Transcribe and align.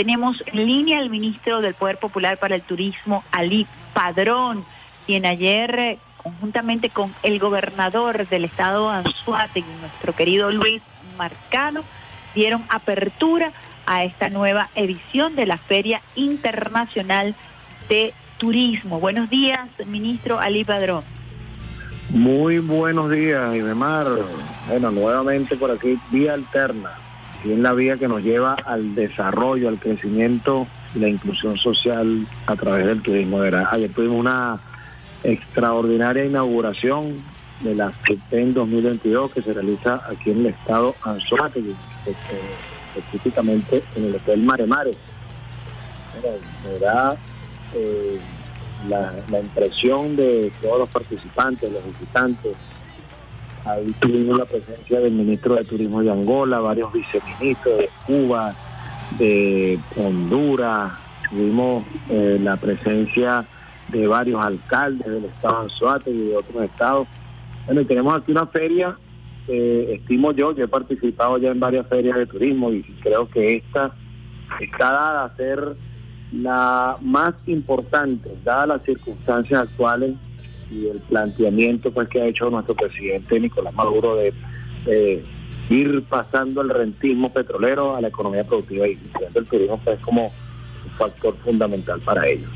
Tenemos 0.00 0.42
en 0.46 0.64
línea 0.64 0.98
al 0.98 1.10
ministro 1.10 1.60
del 1.60 1.74
Poder 1.74 1.98
Popular 1.98 2.38
para 2.38 2.54
el 2.54 2.62
Turismo, 2.62 3.22
Ali 3.32 3.66
Padrón, 3.92 4.64
quien 5.04 5.26
ayer, 5.26 5.78
eh, 5.78 5.98
conjuntamente 6.16 6.88
con 6.88 7.14
el 7.22 7.38
gobernador 7.38 8.26
del 8.26 8.46
estado 8.46 8.88
Anzuategui, 8.88 9.68
nuestro 9.82 10.14
querido 10.14 10.50
Luis 10.52 10.80
Marcano, 11.18 11.82
dieron 12.34 12.64
apertura 12.70 13.52
a 13.84 14.02
esta 14.02 14.30
nueva 14.30 14.70
edición 14.74 15.36
de 15.36 15.44
la 15.44 15.58
Feria 15.58 16.00
Internacional 16.14 17.34
de 17.90 18.14
Turismo. 18.38 19.00
Buenos 19.00 19.28
días, 19.28 19.68
ministro 19.86 20.40
Ali 20.40 20.64
Padrón. 20.64 21.04
Muy 22.08 22.58
buenos 22.58 23.10
días, 23.10 23.54
Idemar. 23.54 24.06
Bueno, 24.66 24.90
nuevamente 24.92 25.56
por 25.56 25.70
aquí, 25.70 25.98
vía 26.10 26.32
alterna, 26.32 26.92
y 27.44 27.52
es 27.52 27.58
la 27.58 27.72
vía 27.72 27.96
que 27.96 28.08
nos 28.08 28.22
lleva 28.22 28.54
al 28.54 28.94
desarrollo, 28.94 29.68
al 29.68 29.78
crecimiento 29.78 30.66
y 30.94 30.98
la 30.98 31.08
inclusión 31.08 31.56
social 31.56 32.26
a 32.46 32.56
través 32.56 32.86
del 32.86 33.02
turismo. 33.02 33.40
Ayer 33.40 33.90
tuvimos 33.92 34.18
una 34.18 34.60
extraordinaria 35.22 36.24
inauguración 36.24 37.16
de 37.60 37.74
la 37.74 37.92
CETEN 38.06 38.54
2022 38.54 39.32
que 39.32 39.42
se 39.42 39.52
realiza 39.52 40.02
aquí 40.08 40.30
en 40.30 40.40
el 40.40 40.46
estado 40.46 40.94
Anzoátegui, 41.02 41.74
este, 42.06 42.40
específicamente 42.96 43.82
en 43.96 44.06
el 44.06 44.16
Hotel 44.16 44.42
Mare 44.42 44.66
Mare. 44.66 44.92
Era 46.76 47.16
eh, 47.74 48.18
la, 48.88 49.40
impresión 49.40 50.16
de 50.16 50.52
todos 50.62 50.80
los 50.80 50.88
participantes, 50.88 51.70
los 51.70 51.84
visitantes. 51.84 52.56
Ahí 53.64 53.94
tuvimos 54.00 54.38
la 54.38 54.46
presencia 54.46 55.00
del 55.00 55.12
ministro 55.12 55.54
de 55.54 55.64
Turismo 55.64 56.02
de 56.02 56.10
Angola, 56.10 56.60
varios 56.60 56.92
viceministros 56.92 57.78
de 57.78 57.90
Cuba, 58.06 58.54
de 59.18 59.78
Honduras, 59.96 60.92
tuvimos 61.28 61.84
eh, 62.08 62.38
la 62.42 62.56
presencia 62.56 63.46
de 63.88 64.06
varios 64.06 64.40
alcaldes 64.40 65.06
del 65.06 65.24
estado 65.26 65.66
de 66.04 66.10
y 66.10 66.28
de 66.28 66.36
otros 66.36 66.64
estados. 66.64 67.08
Bueno, 67.66 67.82
y 67.82 67.84
tenemos 67.84 68.14
aquí 68.14 68.32
una 68.32 68.46
feria, 68.46 68.96
eh, 69.46 69.98
estimo 70.00 70.32
yo, 70.32 70.54
yo 70.54 70.64
he 70.64 70.68
participado 70.68 71.38
ya 71.38 71.50
en 71.50 71.60
varias 71.60 71.86
ferias 71.86 72.16
de 72.16 72.26
turismo 72.26 72.72
y 72.72 72.82
creo 73.02 73.28
que 73.28 73.56
esta 73.56 73.92
está 74.60 74.90
dada 74.90 75.24
a 75.24 75.36
ser 75.36 75.76
la 76.32 76.96
más 77.02 77.34
importante, 77.46 78.30
dadas 78.44 78.68
las 78.68 78.82
circunstancias 78.82 79.68
actuales 79.68 80.14
y 80.70 80.86
el 80.86 81.00
planteamiento 81.00 81.90
pues 81.92 82.08
que 82.08 82.20
ha 82.20 82.26
hecho 82.26 82.50
nuestro 82.50 82.74
presidente 82.74 83.40
Nicolás 83.40 83.74
Maduro 83.74 84.16
de, 84.16 84.32
ir 85.68 86.02
pasando 86.08 86.62
el 86.62 86.68
rentismo 86.68 87.32
petrolero 87.32 87.94
a 87.94 88.00
la 88.00 88.08
economía 88.08 88.42
productiva 88.42 88.88
y 88.88 88.98
el 89.34 89.46
turismo 89.46 89.78
pues 89.84 90.00
como 90.00 90.26
un 90.26 90.90
factor 90.98 91.36
fundamental 91.44 92.00
para 92.00 92.26
ellos. 92.26 92.50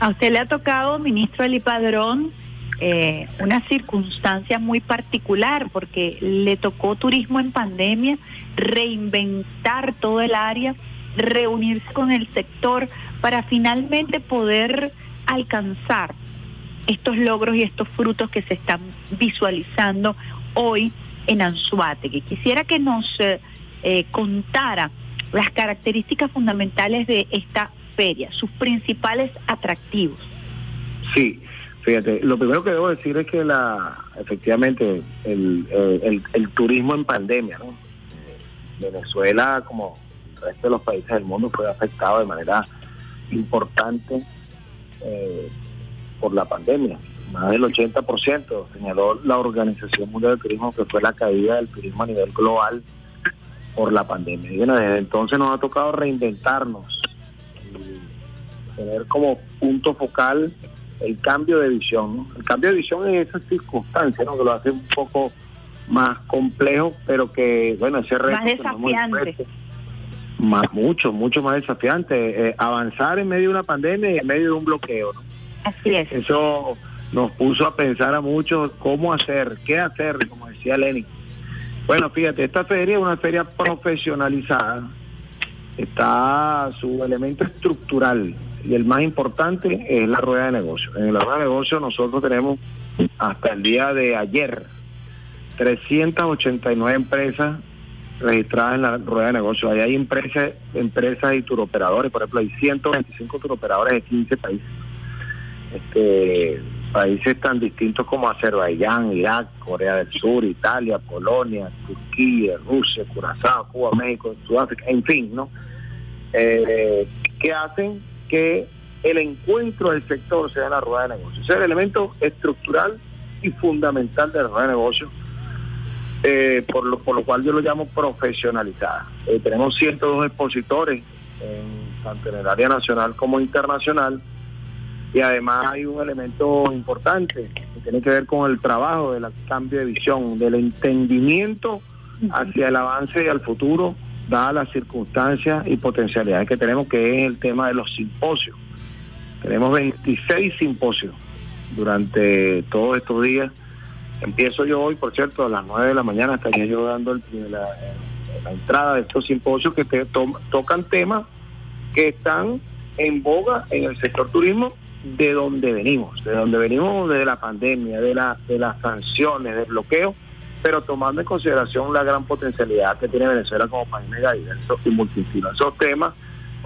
A 0.00 0.10
usted 0.10 0.32
le 0.32 0.40
ha 0.40 0.46
tocado, 0.46 0.98
ministro 0.98 1.44
Eli 1.44 1.60
Padrón, 1.60 2.32
eh, 2.80 3.28
una 3.40 3.60
circunstancia 3.68 4.58
muy 4.58 4.80
particular 4.80 5.68
porque 5.72 6.18
le 6.20 6.56
tocó 6.56 6.96
turismo 6.96 7.40
en 7.40 7.52
pandemia, 7.52 8.18
reinventar 8.56 9.94
todo 9.94 10.20
el 10.20 10.34
área, 10.34 10.74
reunirse 11.16 11.92
con 11.92 12.10
el 12.10 12.28
sector 12.32 12.88
para 13.20 13.42
finalmente 13.44 14.20
poder 14.20 14.92
alcanzar 15.26 16.14
estos 16.88 17.16
logros 17.16 17.54
y 17.54 17.62
estos 17.62 17.86
frutos 17.88 18.30
que 18.30 18.42
se 18.42 18.54
están 18.54 18.80
visualizando 19.18 20.16
hoy 20.54 20.90
en 21.28 21.42
Anzuategui. 21.42 22.22
Quisiera 22.22 22.64
que 22.64 22.78
nos 22.78 23.04
eh, 23.20 23.40
eh, 23.82 24.04
contara 24.10 24.90
las 25.32 25.50
características 25.50 26.30
fundamentales 26.32 27.06
de 27.06 27.28
esta 27.30 27.70
feria, 27.94 28.32
sus 28.32 28.50
principales 28.52 29.30
atractivos. 29.46 30.18
Sí, 31.14 31.40
fíjate, 31.82 32.20
lo 32.22 32.38
primero 32.38 32.64
que 32.64 32.70
debo 32.70 32.88
decir 32.88 33.18
es 33.18 33.26
que 33.26 33.44
la 33.44 33.98
efectivamente 34.18 35.02
el, 35.24 36.22
el, 36.32 36.48
turismo 36.50 36.94
en 36.94 37.04
pandemia, 37.04 37.58
¿no? 37.58 37.66
Eh, 37.66 38.90
Venezuela, 38.90 39.62
como 39.66 39.98
el 40.36 40.42
resto 40.42 40.68
de 40.68 40.70
los 40.70 40.82
países 40.82 41.10
del 41.10 41.24
mundo, 41.24 41.50
fue 41.50 41.70
afectado 41.70 42.20
de 42.20 42.24
manera 42.24 42.64
importante 43.30 44.22
eh, 45.02 45.48
por 46.20 46.32
la 46.34 46.44
pandemia. 46.44 46.98
Más 47.32 47.50
del 47.50 47.62
80% 47.62 48.66
señaló 48.72 49.20
la 49.24 49.38
Organización 49.38 50.10
Mundial 50.10 50.32
del 50.32 50.42
Turismo 50.42 50.74
que 50.74 50.84
fue 50.84 51.02
la 51.02 51.12
caída 51.12 51.56
del 51.56 51.68
turismo 51.68 52.02
a 52.02 52.06
nivel 52.06 52.32
global 52.32 52.82
por 53.74 53.92
la 53.92 54.06
pandemia. 54.06 54.50
Y 54.50 54.58
bueno, 54.58 54.76
desde 54.76 54.98
entonces 54.98 55.38
nos 55.38 55.54
ha 55.54 55.58
tocado 55.60 55.92
reinventarnos 55.92 57.00
y 57.70 58.76
tener 58.76 59.06
como 59.06 59.38
punto 59.60 59.94
focal 59.94 60.52
el 61.00 61.20
cambio 61.20 61.60
de 61.60 61.68
visión. 61.68 62.26
El 62.36 62.44
cambio 62.44 62.70
de 62.70 62.76
visión 62.76 63.06
en 63.08 63.16
esas 63.16 63.44
circunstancias, 63.44 64.26
¿no? 64.26 64.36
que 64.36 64.44
lo 64.44 64.52
hace 64.52 64.70
un 64.70 64.82
poco 64.94 65.30
más 65.88 66.18
complejo, 66.26 66.92
pero 67.06 67.32
que, 67.32 67.76
bueno, 67.78 67.98
ese 67.98 68.18
reto... 68.18 68.36
Más 68.36 68.44
desafiante. 68.44 69.46
más, 70.38 70.72
mucho, 70.72 71.12
mucho 71.12 71.42
más 71.42 71.56
desafiante. 71.56 72.48
Eh, 72.48 72.54
avanzar 72.58 73.18
en 73.18 73.28
medio 73.28 73.48
de 73.48 73.54
una 73.54 73.62
pandemia 73.62 74.10
y 74.10 74.18
en 74.18 74.26
medio 74.26 74.44
de 74.44 74.52
un 74.52 74.64
bloqueo. 74.64 75.12
¿no? 75.12 75.27
Así 75.64 75.94
es. 75.94 76.10
Eso 76.12 76.76
nos 77.12 77.30
puso 77.32 77.66
a 77.66 77.74
pensar 77.74 78.14
a 78.14 78.20
muchos 78.20 78.70
cómo 78.78 79.12
hacer, 79.12 79.58
qué 79.64 79.78
hacer, 79.78 80.28
como 80.28 80.48
decía 80.48 80.76
Lenny. 80.76 81.04
Bueno, 81.86 82.10
fíjate, 82.10 82.44
esta 82.44 82.64
feria 82.64 82.96
es 82.96 83.02
una 83.02 83.16
feria 83.16 83.44
profesionalizada. 83.44 84.88
Está 85.76 86.70
su 86.80 87.02
elemento 87.02 87.44
estructural 87.44 88.34
y 88.64 88.74
el 88.74 88.84
más 88.84 89.02
importante 89.02 89.86
es 89.88 90.08
la 90.08 90.18
rueda 90.18 90.46
de 90.46 90.52
negocio. 90.52 90.94
En 90.96 91.14
la 91.14 91.20
rueda 91.20 91.38
de 91.38 91.44
negocio 91.44 91.80
nosotros 91.80 92.22
tenemos 92.22 92.58
hasta 93.18 93.50
el 93.50 93.62
día 93.62 93.94
de 93.94 94.16
ayer 94.16 94.66
389 95.56 96.94
empresas 96.94 97.58
registradas 98.20 98.74
en 98.74 98.82
la 98.82 98.98
rueda 98.98 99.28
de 99.28 99.32
negocio. 99.34 99.70
Ahí 99.70 99.80
hay 99.80 99.94
empresas, 99.94 100.50
empresas 100.74 101.34
y 101.34 101.42
turoperadores, 101.42 102.10
por 102.10 102.22
ejemplo, 102.22 102.40
hay 102.40 102.50
125 102.60 103.38
turoperadores 103.38 103.94
de 103.94 104.00
15 104.02 104.36
países. 104.36 104.66
Este, 105.74 106.60
países 106.92 107.38
tan 107.40 107.60
distintos 107.60 108.06
como 108.06 108.28
Azerbaiyán, 108.28 109.12
Irak, 109.12 109.48
Corea 109.58 109.96
del 109.96 110.10
Sur, 110.12 110.44
Italia, 110.44 110.98
Polonia, 110.98 111.70
Turquía, 111.86 112.56
Rusia, 112.66 113.04
Curazao, 113.12 113.68
Cuba, 113.68 113.90
México, 113.92 114.34
Sudáfrica, 114.46 114.84
en 114.86 115.02
fin, 115.04 115.34
¿no? 115.34 115.50
Eh, 116.32 117.06
que 117.40 117.52
hacen 117.52 118.02
que 118.28 118.66
el 119.02 119.18
encuentro 119.18 119.90
del 119.90 120.02
sector 120.06 120.50
sea 120.52 120.68
la 120.68 120.80
rueda 120.80 121.08
de 121.08 121.16
negocio. 121.16 121.42
Ese 121.42 121.52
es 121.52 121.58
el 121.58 121.64
elemento 121.64 122.14
estructural 122.20 122.98
y 123.42 123.50
fundamental 123.50 124.32
de 124.32 124.42
la 124.42 124.48
rueda 124.48 124.62
de 124.62 124.68
negocio, 124.68 125.10
eh, 126.24 126.64
por, 126.70 126.84
lo, 126.84 126.98
por 126.98 127.14
lo 127.14 127.24
cual 127.24 127.44
yo 127.44 127.52
lo 127.52 127.60
llamo 127.60 127.86
profesionalizada. 127.86 129.06
Eh, 129.26 129.40
tenemos 129.42 129.76
102 129.76 130.26
expositores, 130.26 131.02
en, 131.40 132.02
tanto 132.02 132.28
en 132.30 132.36
el 132.36 132.48
área 132.48 132.68
nacional 132.68 133.14
como 133.14 133.40
internacional, 133.40 134.20
y 135.14 135.20
además 135.20 135.66
hay 135.72 135.86
un 135.86 136.00
elemento 136.02 136.64
importante 136.72 137.48
que 137.54 137.80
tiene 137.82 138.02
que 138.02 138.10
ver 138.10 138.26
con 138.26 138.50
el 138.50 138.60
trabajo 138.60 139.12
del 139.12 139.26
cambio 139.48 139.78
de 139.78 139.86
visión, 139.86 140.38
del 140.38 140.54
entendimiento 140.54 141.80
hacia 142.30 142.68
el 142.68 142.76
avance 142.76 143.24
y 143.24 143.28
al 143.28 143.40
futuro, 143.40 143.94
dadas 144.28 144.54
las 144.54 144.70
circunstancias 144.70 145.66
y 145.66 145.76
potencialidades 145.76 146.48
que 146.48 146.56
tenemos, 146.56 146.86
que 146.88 147.16
es 147.16 147.26
el 147.26 147.38
tema 147.38 147.68
de 147.68 147.74
los 147.74 147.94
simposios. 147.94 148.56
Tenemos 149.40 149.72
26 149.72 150.54
simposios 150.58 151.14
durante 151.74 152.62
todos 152.64 152.98
estos 152.98 153.22
días. 153.22 153.50
Empiezo 154.20 154.66
yo 154.66 154.82
hoy, 154.82 154.96
por 154.96 155.14
cierto, 155.14 155.46
a 155.46 155.48
las 155.48 155.64
9 155.64 155.86
de 155.86 155.94
la 155.94 156.02
mañana 156.02 156.34
estaría 156.34 156.66
yo 156.66 156.84
dando 156.84 157.14
la, 157.14 157.68
entrada 158.50 158.96
de 158.96 159.02
estos 159.02 159.26
simposios 159.26 159.72
que 159.74 159.84
tocan 160.50 160.84
temas 160.84 161.24
que 161.94 162.08
están 162.08 162.60
en 162.98 163.22
boga 163.22 163.64
en 163.70 163.84
el 163.84 163.96
sector 163.98 164.28
turismo 164.30 164.74
de 165.16 165.32
donde 165.32 165.72
venimos, 165.72 166.22
de 166.24 166.32
donde 166.32 166.58
venimos 166.58 167.08
desde 167.08 167.24
la 167.24 167.40
pandemia, 167.40 168.00
de, 168.00 168.14
la, 168.14 168.36
de 168.46 168.58
las 168.58 168.80
sanciones, 168.80 169.56
del 169.56 169.66
bloqueo, 169.66 170.14
pero 170.62 170.82
tomando 170.82 171.20
en 171.20 171.26
consideración 171.26 171.92
la 171.92 172.02
gran 172.02 172.24
potencialidad 172.24 172.98
que 172.98 173.08
tiene 173.08 173.28
Venezuela 173.28 173.68
como 173.68 173.86
país 173.86 174.08
mega 174.08 174.32
diverso 174.32 174.78
y 174.84 174.90
multidisciplinario. 174.90 175.54
Esos 175.54 175.78
temas, 175.78 176.14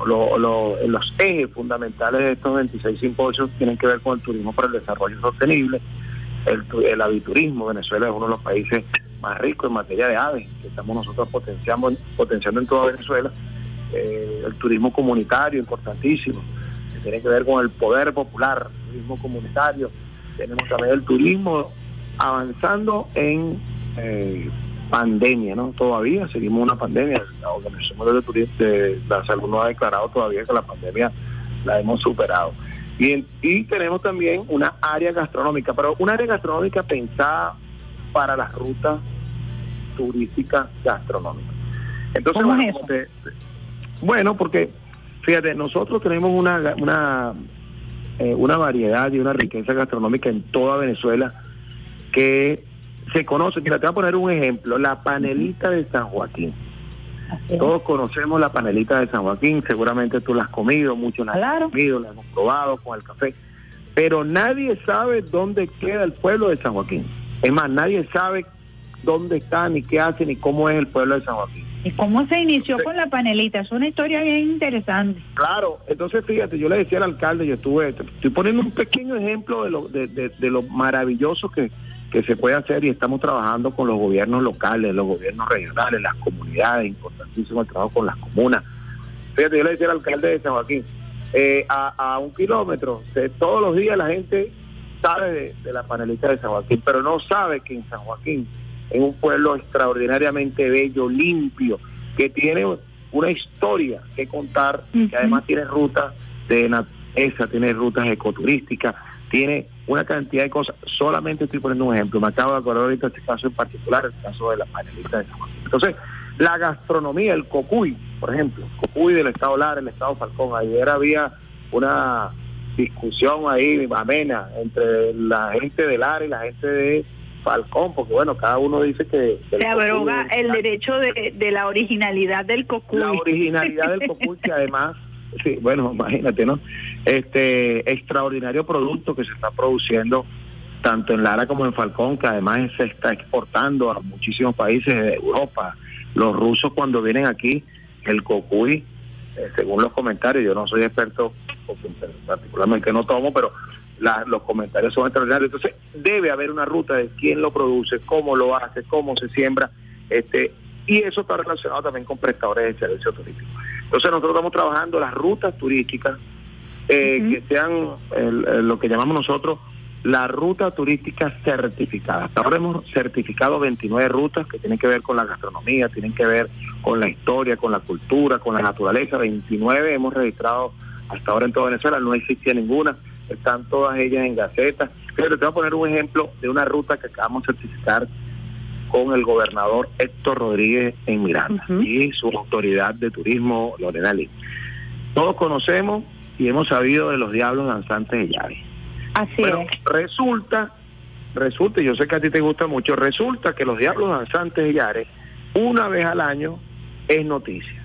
los 0.07 1.15
ejes 1.19 1.51
fundamentales 1.51 2.21
de 2.21 2.33
estos 2.33 2.55
26 2.55 3.01
simposios 3.01 3.51
tienen 3.59 3.77
que 3.77 3.87
ver 3.87 4.01
con 4.01 4.19
el 4.19 4.25
turismo 4.25 4.53
para 4.53 4.69
el 4.69 4.75
desarrollo 4.75 5.21
sostenible, 5.21 5.81
el, 6.47 6.65
el 6.85 7.01
aviturismo. 7.01 7.67
Venezuela 7.67 8.07
es 8.07 8.13
uno 8.13 8.27
de 8.27 8.31
los 8.33 8.41
países 8.41 8.85
más 9.21 9.39
ricos 9.39 9.69
en 9.69 9.75
materia 9.75 10.09
de 10.09 10.17
aves, 10.17 10.49
que 10.61 10.69
estamos 10.69 10.97
nosotros 10.97 11.29
potenciando, 11.29 11.93
potenciando 12.17 12.61
en 12.61 12.67
toda 12.67 12.87
Venezuela. 12.87 13.31
Eh, 13.93 14.43
el 14.47 14.55
turismo 14.55 14.91
comunitario, 14.91 15.61
importantísimo 15.61 16.43
tiene 17.03 17.21
que 17.21 17.29
ver 17.29 17.45
con 17.45 17.63
el 17.63 17.71
poder 17.71 18.13
popular, 18.13 18.69
turismo 18.89 19.19
comunitario. 19.19 19.91
Tenemos 20.37 20.69
también 20.69 20.95
el 20.95 21.03
turismo 21.05 21.71
avanzando 22.19 23.09
en, 23.15 23.59
eh, 23.97 24.51
pandemia, 24.93 25.57
¿no? 25.57 25.73
Todavía 25.77 26.29
seguimos 26.29 26.63
una 26.63 26.77
pandemia. 26.77 27.23
La 27.41 27.51
Organización 27.51 27.97
Mundial 27.97 28.23
de, 28.59 28.65
de 28.65 29.01
la 29.09 29.25
Salud 29.25 29.49
no 29.49 29.63
ha 29.63 29.69
declarado 29.69 30.07
todavía 30.11 30.45
que 30.45 30.53
la 30.53 30.61
pandemia 30.61 31.11
la 31.65 31.81
hemos 31.81 32.03
superado. 32.03 32.53
Y, 32.99 33.25
y 33.41 33.65
tenemos 33.65 34.03
también 34.03 34.43
una 34.49 34.75
área 34.83 35.11
gastronómica, 35.13 35.73
pero 35.73 35.95
una 35.99 36.13
área 36.13 36.27
gastronómica 36.27 36.83
pensada 36.83 37.55
para 38.13 38.37
las 38.37 38.53
rutas 38.53 39.01
turísticas 39.97 40.67
gastronómicas. 40.85 41.55
Entonces, 42.13 42.45
bueno, 42.45 42.75
bueno, 44.03 44.37
porque 44.37 44.71
fíjate, 45.23 45.55
nosotros 45.55 46.03
tenemos 46.03 46.31
una, 46.33 46.75
una, 46.79 47.33
eh, 48.19 48.35
una 48.35 48.57
variedad 48.57 49.11
y 49.13 49.19
una 49.19 49.33
riqueza 49.33 49.73
gastronómica 49.73 50.29
en 50.29 50.43
toda 50.43 50.77
Venezuela 50.77 51.33
que 52.13 52.65
se 53.13 53.25
conoce. 53.25 53.61
Mira, 53.61 53.79
te 53.79 53.87
voy 53.87 53.93
a 53.93 53.95
poner 53.95 54.17
un 54.17 54.31
ejemplo, 54.31 54.79
la 54.79 55.03
panelita 55.03 55.71
de 55.71 55.85
San 55.87 56.07
Joaquín. 56.07 56.53
Todos 57.59 57.83
conocemos 57.83 58.39
la 58.39 58.53
panelita 58.53 59.01
de 59.01 59.07
San 59.09 59.23
Joaquín, 59.23 59.65
seguramente 59.67 60.21
tú 60.21 60.35
la 60.35 60.45
has 60.45 60.49
comido, 60.51 60.95
muchos 60.95 61.25
la 61.25 61.33
han 61.33 61.71
comido, 61.71 61.99
la 61.99 62.11
hemos 62.11 62.27
probado 62.27 62.77
con 62.77 62.99
el 62.99 63.03
café, 63.03 63.35
pero 63.95 64.23
nadie 64.23 64.79
sabe 64.85 65.23
dónde 65.23 65.67
queda 65.67 66.05
el 66.05 66.13
pueblo 66.13 66.49
de 66.49 66.59
San 66.59 66.75
Joaquín. 66.75 67.07
Es 67.41 67.51
más, 67.51 67.71
nadie 67.71 68.07
sabe 68.13 68.45
dónde 69.03 69.39
está, 69.39 69.69
ni 69.69 69.83
qué 69.83 69.99
hace, 69.99 70.27
ni 70.27 70.37
cómo 70.37 70.69
es 70.69 70.77
el 70.77 70.87
pueblo 70.87 71.19
de 71.19 71.25
San 71.25 71.37
Joaquín. 71.37 71.65
¿Y 71.85 71.91
cómo 71.93 72.27
se 72.29 72.39
inició 72.39 72.83
con 72.85 72.97
la 72.97 73.09
panelita? 73.09 73.61
Es 73.61 73.73
una 73.73 73.89
historia 73.89 74.23
bien 74.23 74.53
interesante. 74.53 75.21
Claro, 75.35 75.79
entonces 75.89 76.25
fíjate, 76.25 76.57
yo 76.57 76.69
le 76.69 76.79
decía 76.79 76.99
al 76.99 77.05
alcalde, 77.05 77.47
yo 77.47 77.55
estuve, 77.55 77.89
estoy 77.89 78.31
poniendo 78.31 78.63
un 78.63 78.71
pequeño 78.71 79.17
ejemplo 79.17 79.65
de 79.65 79.71
lo, 79.71 79.89
de, 79.89 80.07
de, 80.07 80.51
lo 80.51 80.63
maravilloso 80.63 81.49
que, 81.49 81.73
que 82.13 82.23
se 82.23 82.37
puede 82.37 82.55
hacer 82.55 82.85
y 82.85 82.91
estamos 82.91 83.21
trabajando 83.21 83.73
con 83.73 83.89
los 83.89 83.99
gobiernos 83.99 84.45
locales, 84.45 84.95
los 84.95 85.07
gobiernos 85.07 85.49
regionales, 85.49 86.01
las 86.01 86.15
comunidades, 86.15 86.87
importantísimo 86.87 87.63
el 87.63 87.67
trabajo 87.67 87.91
con 87.91 88.07
las 88.07 88.17
comunas. 88.17 88.63
Fíjate, 89.35 89.59
yo 89.59 89.65
le 89.65 89.71
decía 89.71 89.87
al 89.87 89.97
alcalde 89.97 90.29
de 90.29 90.39
San 90.39 90.53
Joaquín, 90.53 90.85
eh, 91.33 91.67
a, 91.69 92.19
un 92.21 92.33
kilómetro, 92.33 93.03
todos 93.39 93.61
los 93.61 93.75
días 93.75 93.97
la 93.97 94.07
gente 94.07 94.53
sabe 95.01 95.33
de, 95.33 95.55
de, 95.65 95.73
la 95.73 95.83
panelita 95.83 96.29
de 96.29 96.39
San 96.39 96.51
Joaquín, 96.51 96.81
pero 96.85 97.03
no 97.03 97.19
sabe 97.19 97.61
que 97.61 97.75
en 97.75 97.89
San 97.89 98.01
Joaquín 98.01 98.47
en 98.91 99.03
un 99.03 99.15
pueblo 99.15 99.57
extraordinariamente 99.57 100.69
bello, 100.69 101.09
limpio, 101.09 101.79
que 102.17 102.29
tiene 102.29 102.65
una 103.11 103.31
historia 103.31 104.01
que 104.17 104.27
contar, 104.27 104.85
que 104.93 105.17
además 105.17 105.45
tiene 105.47 105.65
rutas 105.65 106.13
de 106.49 106.69
naturaleza, 106.69 107.47
tiene 107.47 107.73
rutas 107.73 108.07
ecoturísticas, 108.09 108.95
tiene 109.31 109.67
una 109.87 110.05
cantidad 110.05 110.45
de 110.45 110.51
cosas. 110.51 110.77
Solamente 110.87 111.45
estoy 111.45 111.61
poniendo 111.61 111.87
un 111.87 111.95
ejemplo. 111.95 112.21
Me 112.21 112.29
acabo 112.29 112.53
de 112.53 112.59
acordar 112.59 112.85
ahorita 112.85 113.07
este 113.09 113.23
caso 113.23 113.47
en 113.47 113.55
particular, 113.55 114.05
el 114.05 114.23
caso 114.23 114.51
de 114.51 114.59
la 114.59 114.67
panelita 114.67 115.19
de 115.19 115.27
San 115.27 115.39
Juan. 115.39 115.51
Entonces, 115.65 115.97
la 116.39 116.59
gastronomía, 116.59 117.35
el 117.35 117.47
cocuy, 117.47 117.97
por 118.21 118.35
ejemplo, 118.35 118.65
cocuy 118.81 119.15
del 119.15 119.29
estado 119.29 119.57
Lara, 119.57 119.81
el 119.81 119.89
estado 119.89 120.17
Falcón. 120.17 120.57
Ayer 120.59 120.89
había 120.89 121.33
una 121.71 122.31
discusión 122.77 123.43
ahí 123.49 123.87
amena 123.95 124.49
entre 124.57 125.13
la 125.15 125.53
gente 125.53 125.87
de 125.87 125.99
Lara 125.99 126.25
y 126.25 126.29
la 126.29 126.41
gente 126.41 126.67
de 126.67 127.05
Falcón, 127.43 127.95
porque 127.95 128.13
bueno, 128.13 128.37
cada 128.37 128.59
uno 128.59 128.83
dice 128.83 129.07
que... 129.07 129.39
Se 129.51 129.67
abroga 129.67 130.27
el 130.35 130.53
derecho 130.53 130.95
de, 130.99 131.51
la 131.51 131.67
originalidad 131.67 132.45
del 132.45 132.67
cocuy. 132.67 132.99
La 132.99 133.11
originalidad 133.11 133.91
del 133.91 134.09
cocuy, 134.09 134.37
que 134.43 134.53
además, 134.53 134.97
sí, 135.43 135.59
bueno, 135.61 135.91
imagínate, 135.93 136.47
¿no? 136.47 136.61
Este 137.05 137.91
extraordinario 137.91 138.65
producto 138.65 139.15
que 139.15 139.25
se 139.25 139.33
está 139.33 139.51
produciendo 139.51 140.25
tanto 140.83 141.15
en 141.15 141.23
Lara 141.23 141.47
como 141.47 141.65
en 141.65 141.73
Falcón, 141.73 142.19
que 142.19 142.27
además 142.27 142.71
se 142.77 142.85
está 142.85 143.13
exportando 143.13 143.91
a 143.91 144.01
muchísimos 144.01 144.55
países 144.55 144.95
de 144.95 145.15
Europa. 145.15 145.77
Los 146.15 146.35
rusos 146.37 146.73
cuando 146.75 147.01
vienen 147.01 147.27
aquí, 147.27 147.65
el 148.05 148.23
cocuy, 148.23 148.85
eh, 149.37 149.49
según 149.57 149.83
los 149.83 149.93
comentarios, 149.93 150.45
yo 150.45 150.55
no 150.55 150.67
soy 150.67 150.83
experto, 150.83 151.33
porque 151.67 151.89
particularmente 152.27 152.93
no 152.93 153.05
tomo, 153.05 153.33
pero 153.33 153.53
los 154.27 154.43
comentarios 154.43 154.95
son 154.95 155.07
extraordinarios. 155.07 155.53
Entonces, 155.53 155.75
debe 155.95 156.31
haber 156.31 156.51
una 156.51 156.65
ruta 156.65 156.95
de 156.95 157.09
quién 157.19 157.41
lo 157.41 157.53
produce, 157.53 158.01
cómo 158.01 158.37
lo 158.37 158.57
hace, 158.57 158.83
cómo 158.85 159.17
se 159.17 159.29
siembra, 159.31 159.71
este 160.11 160.53
y 160.85 160.99
eso 160.99 161.21
está 161.21 161.37
relacionado 161.37 161.83
también 161.83 162.05
con 162.05 162.19
prestadores 162.19 162.75
de 162.75 162.87
servicios 162.87 163.15
turísticos. 163.15 163.53
Entonces, 163.85 164.11
nosotros 164.11 164.33
estamos 164.33 164.53
trabajando 164.53 164.99
las 164.99 165.15
rutas 165.15 165.57
turísticas 165.57 166.19
eh, 166.89 167.29
que 167.31 167.55
sean 167.55 167.97
lo 168.67 168.79
que 168.81 168.89
llamamos 168.89 169.15
nosotros 169.15 169.59
la 170.03 170.27
ruta 170.27 170.73
turística 170.73 171.31
certificada. 171.45 172.25
Hasta 172.25 172.41
ahora 172.41 172.57
hemos 172.57 172.85
certificado 172.91 173.61
29 173.61 174.09
rutas 174.09 174.47
que 174.49 174.59
tienen 174.59 174.79
que 174.79 174.89
ver 174.89 175.03
con 175.03 175.17
la 175.17 175.25
gastronomía, 175.25 175.89
tienen 175.89 176.13
que 176.13 176.27
ver 176.27 176.51
con 176.81 176.99
la 176.99 177.09
historia, 177.09 177.57
con 177.57 177.71
la 177.71 177.81
cultura, 177.81 178.39
con 178.39 178.55
la 178.55 178.63
naturaleza. 178.63 179.17
29 179.17 179.95
hemos 179.95 180.13
registrado 180.13 180.73
hasta 181.09 181.31
ahora 181.31 181.47
en 181.47 181.53
toda 181.53 181.67
Venezuela, 181.67 182.01
no 182.01 182.15
existía 182.15 182.55
ninguna 182.55 182.97
están 183.33 183.69
todas 183.69 183.99
ellas 183.99 184.27
en 184.27 184.37
Gaceta. 184.37 184.91
Pero 185.17 185.39
te 185.39 185.45
voy 185.45 185.49
a 185.51 185.55
poner 185.55 185.75
un 185.75 185.89
ejemplo 185.89 186.31
de 186.41 186.49
una 186.49 186.65
ruta 186.65 186.97
que 186.97 187.07
acabamos 187.07 187.43
de 187.43 187.53
certificar 187.53 188.09
con 188.89 189.15
el 189.15 189.25
gobernador 189.25 189.89
Héctor 189.99 190.39
Rodríguez 190.39 190.95
en 191.07 191.23
Miranda 191.23 191.65
y 191.83 192.13
su 192.13 192.29
autoridad 192.29 192.95
de 192.95 193.11
turismo, 193.11 193.75
Lorena 193.79 194.13
Lee. 194.13 194.29
Todos 195.15 195.37
conocemos 195.37 196.05
y 196.39 196.49
hemos 196.49 196.69
sabido 196.69 197.11
de 197.11 197.19
los 197.19 197.33
diablos 197.33 197.67
danzantes 197.67 198.19
de 198.19 198.29
llave. 198.29 198.63
Así 199.15 199.43
es. 199.43 199.85
Resulta, 199.85 200.73
resulta, 201.35 201.83
yo 201.83 201.95
sé 201.95 202.07
que 202.07 202.17
a 202.17 202.21
ti 202.21 202.31
te 202.31 202.41
gusta 202.41 202.67
mucho, 202.67 202.97
resulta 202.97 203.55
que 203.55 203.65
los 203.65 203.79
diablos 203.79 204.11
danzantes 204.11 204.65
de 204.65 204.75
Yare, 204.75 205.07
una 205.55 205.89
vez 205.89 206.05
al 206.07 206.21
año, 206.21 206.59
es 207.09 207.25
noticia. 207.25 207.83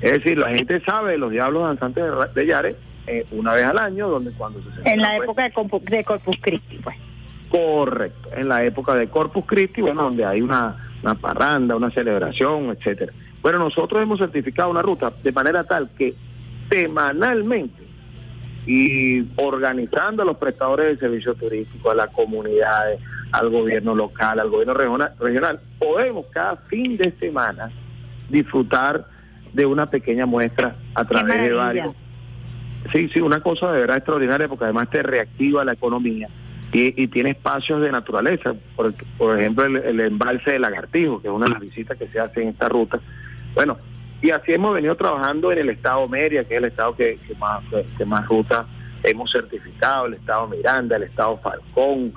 Es 0.00 0.12
decir, 0.12 0.38
la 0.38 0.50
gente 0.50 0.80
sabe 0.80 1.12
de 1.12 1.18
los 1.18 1.30
diablos 1.30 1.64
danzantes 1.64 2.04
de 2.34 2.46
Yare 2.46 2.76
eh, 3.08 3.26
una 3.32 3.54
vez 3.54 3.64
al 3.64 3.78
año, 3.78 4.08
donde 4.08 4.30
cuando 4.32 4.60
se 4.60 4.90
En 4.90 5.00
la 5.00 5.16
época 5.16 5.44
de, 5.44 5.52
Corpus 5.52 5.82
Christi, 6.40 6.78
pues. 6.82 6.96
Correcto, 7.48 8.28
en 8.36 8.48
la 8.48 8.64
época 8.64 8.94
de 8.94 9.08
Corpus 9.08 9.44
Christi, 9.46 9.80
bueno, 9.80 10.02
donde 10.02 10.24
hay 10.24 10.42
una, 10.42 10.76
una 11.02 11.14
parranda, 11.14 11.76
una 11.76 11.90
celebración, 11.90 12.70
etcétera. 12.70 13.12
Bueno, 13.40 13.58
nosotros 13.58 14.02
hemos 14.02 14.18
certificado 14.18 14.70
una 14.70 14.82
ruta 14.82 15.12
de 15.22 15.32
manera 15.32 15.64
tal 15.64 15.88
que 15.96 16.14
semanalmente 16.70 17.82
y 18.66 19.26
organizando 19.36 20.22
a 20.22 20.26
los 20.26 20.36
prestadores 20.36 20.88
de 20.88 20.96
servicios 20.98 21.38
turísticos, 21.38 21.90
a 21.90 21.94
las 21.94 22.10
comunidades, 22.10 23.00
al 23.32 23.48
gobierno 23.48 23.94
local, 23.94 24.38
al 24.40 24.50
gobierno 24.50 24.74
regional, 24.74 25.12
regional, 25.18 25.60
podemos 25.78 26.26
cada 26.26 26.56
fin 26.68 26.98
de 26.98 27.12
semana 27.18 27.70
disfrutar 28.28 29.06
de 29.54 29.64
una 29.64 29.88
pequeña 29.88 30.26
muestra 30.26 30.76
a 30.94 31.04
través 31.06 31.40
de 31.40 31.52
varios 31.52 31.94
Sí, 32.92 33.08
sí, 33.12 33.20
una 33.20 33.40
cosa 33.40 33.72
de 33.72 33.80
verdad 33.80 33.98
extraordinaria 33.98 34.48
porque 34.48 34.64
además 34.64 34.88
te 34.90 35.02
reactiva 35.02 35.64
la 35.64 35.72
economía 35.72 36.28
y, 36.72 37.06
tiene 37.08 37.30
espacios 37.30 37.80
de 37.80 37.90
naturaleza, 37.90 38.54
por, 38.76 38.92
por 39.16 39.38
ejemplo 39.38 39.64
el, 39.64 40.00
embalse 40.00 40.52
de 40.52 40.58
Lagartijo, 40.58 41.20
que 41.20 41.28
es 41.28 41.34
una 41.34 41.46
de 41.46 41.52
las 41.52 41.60
visitas 41.60 41.96
que 41.96 42.08
se 42.08 42.20
hace 42.20 42.42
en 42.42 42.48
esta 42.48 42.68
ruta. 42.68 43.00
Bueno, 43.54 43.78
y 44.20 44.30
así 44.30 44.52
hemos 44.52 44.74
venido 44.74 44.94
trabajando 44.94 45.50
en 45.52 45.58
el 45.58 45.70
estado 45.70 46.06
Meria, 46.08 46.44
que 46.44 46.54
es 46.54 46.58
el 46.58 46.66
estado 46.66 46.94
que, 46.94 47.18
más 47.38 47.62
que 47.96 48.04
más 48.04 48.26
rutas 48.26 48.66
hemos 49.02 49.30
certificado, 49.30 50.06
el 50.06 50.14
estado 50.14 50.48
Miranda, 50.48 50.96
el 50.96 51.04
estado 51.04 51.38
Falcón, 51.38 52.12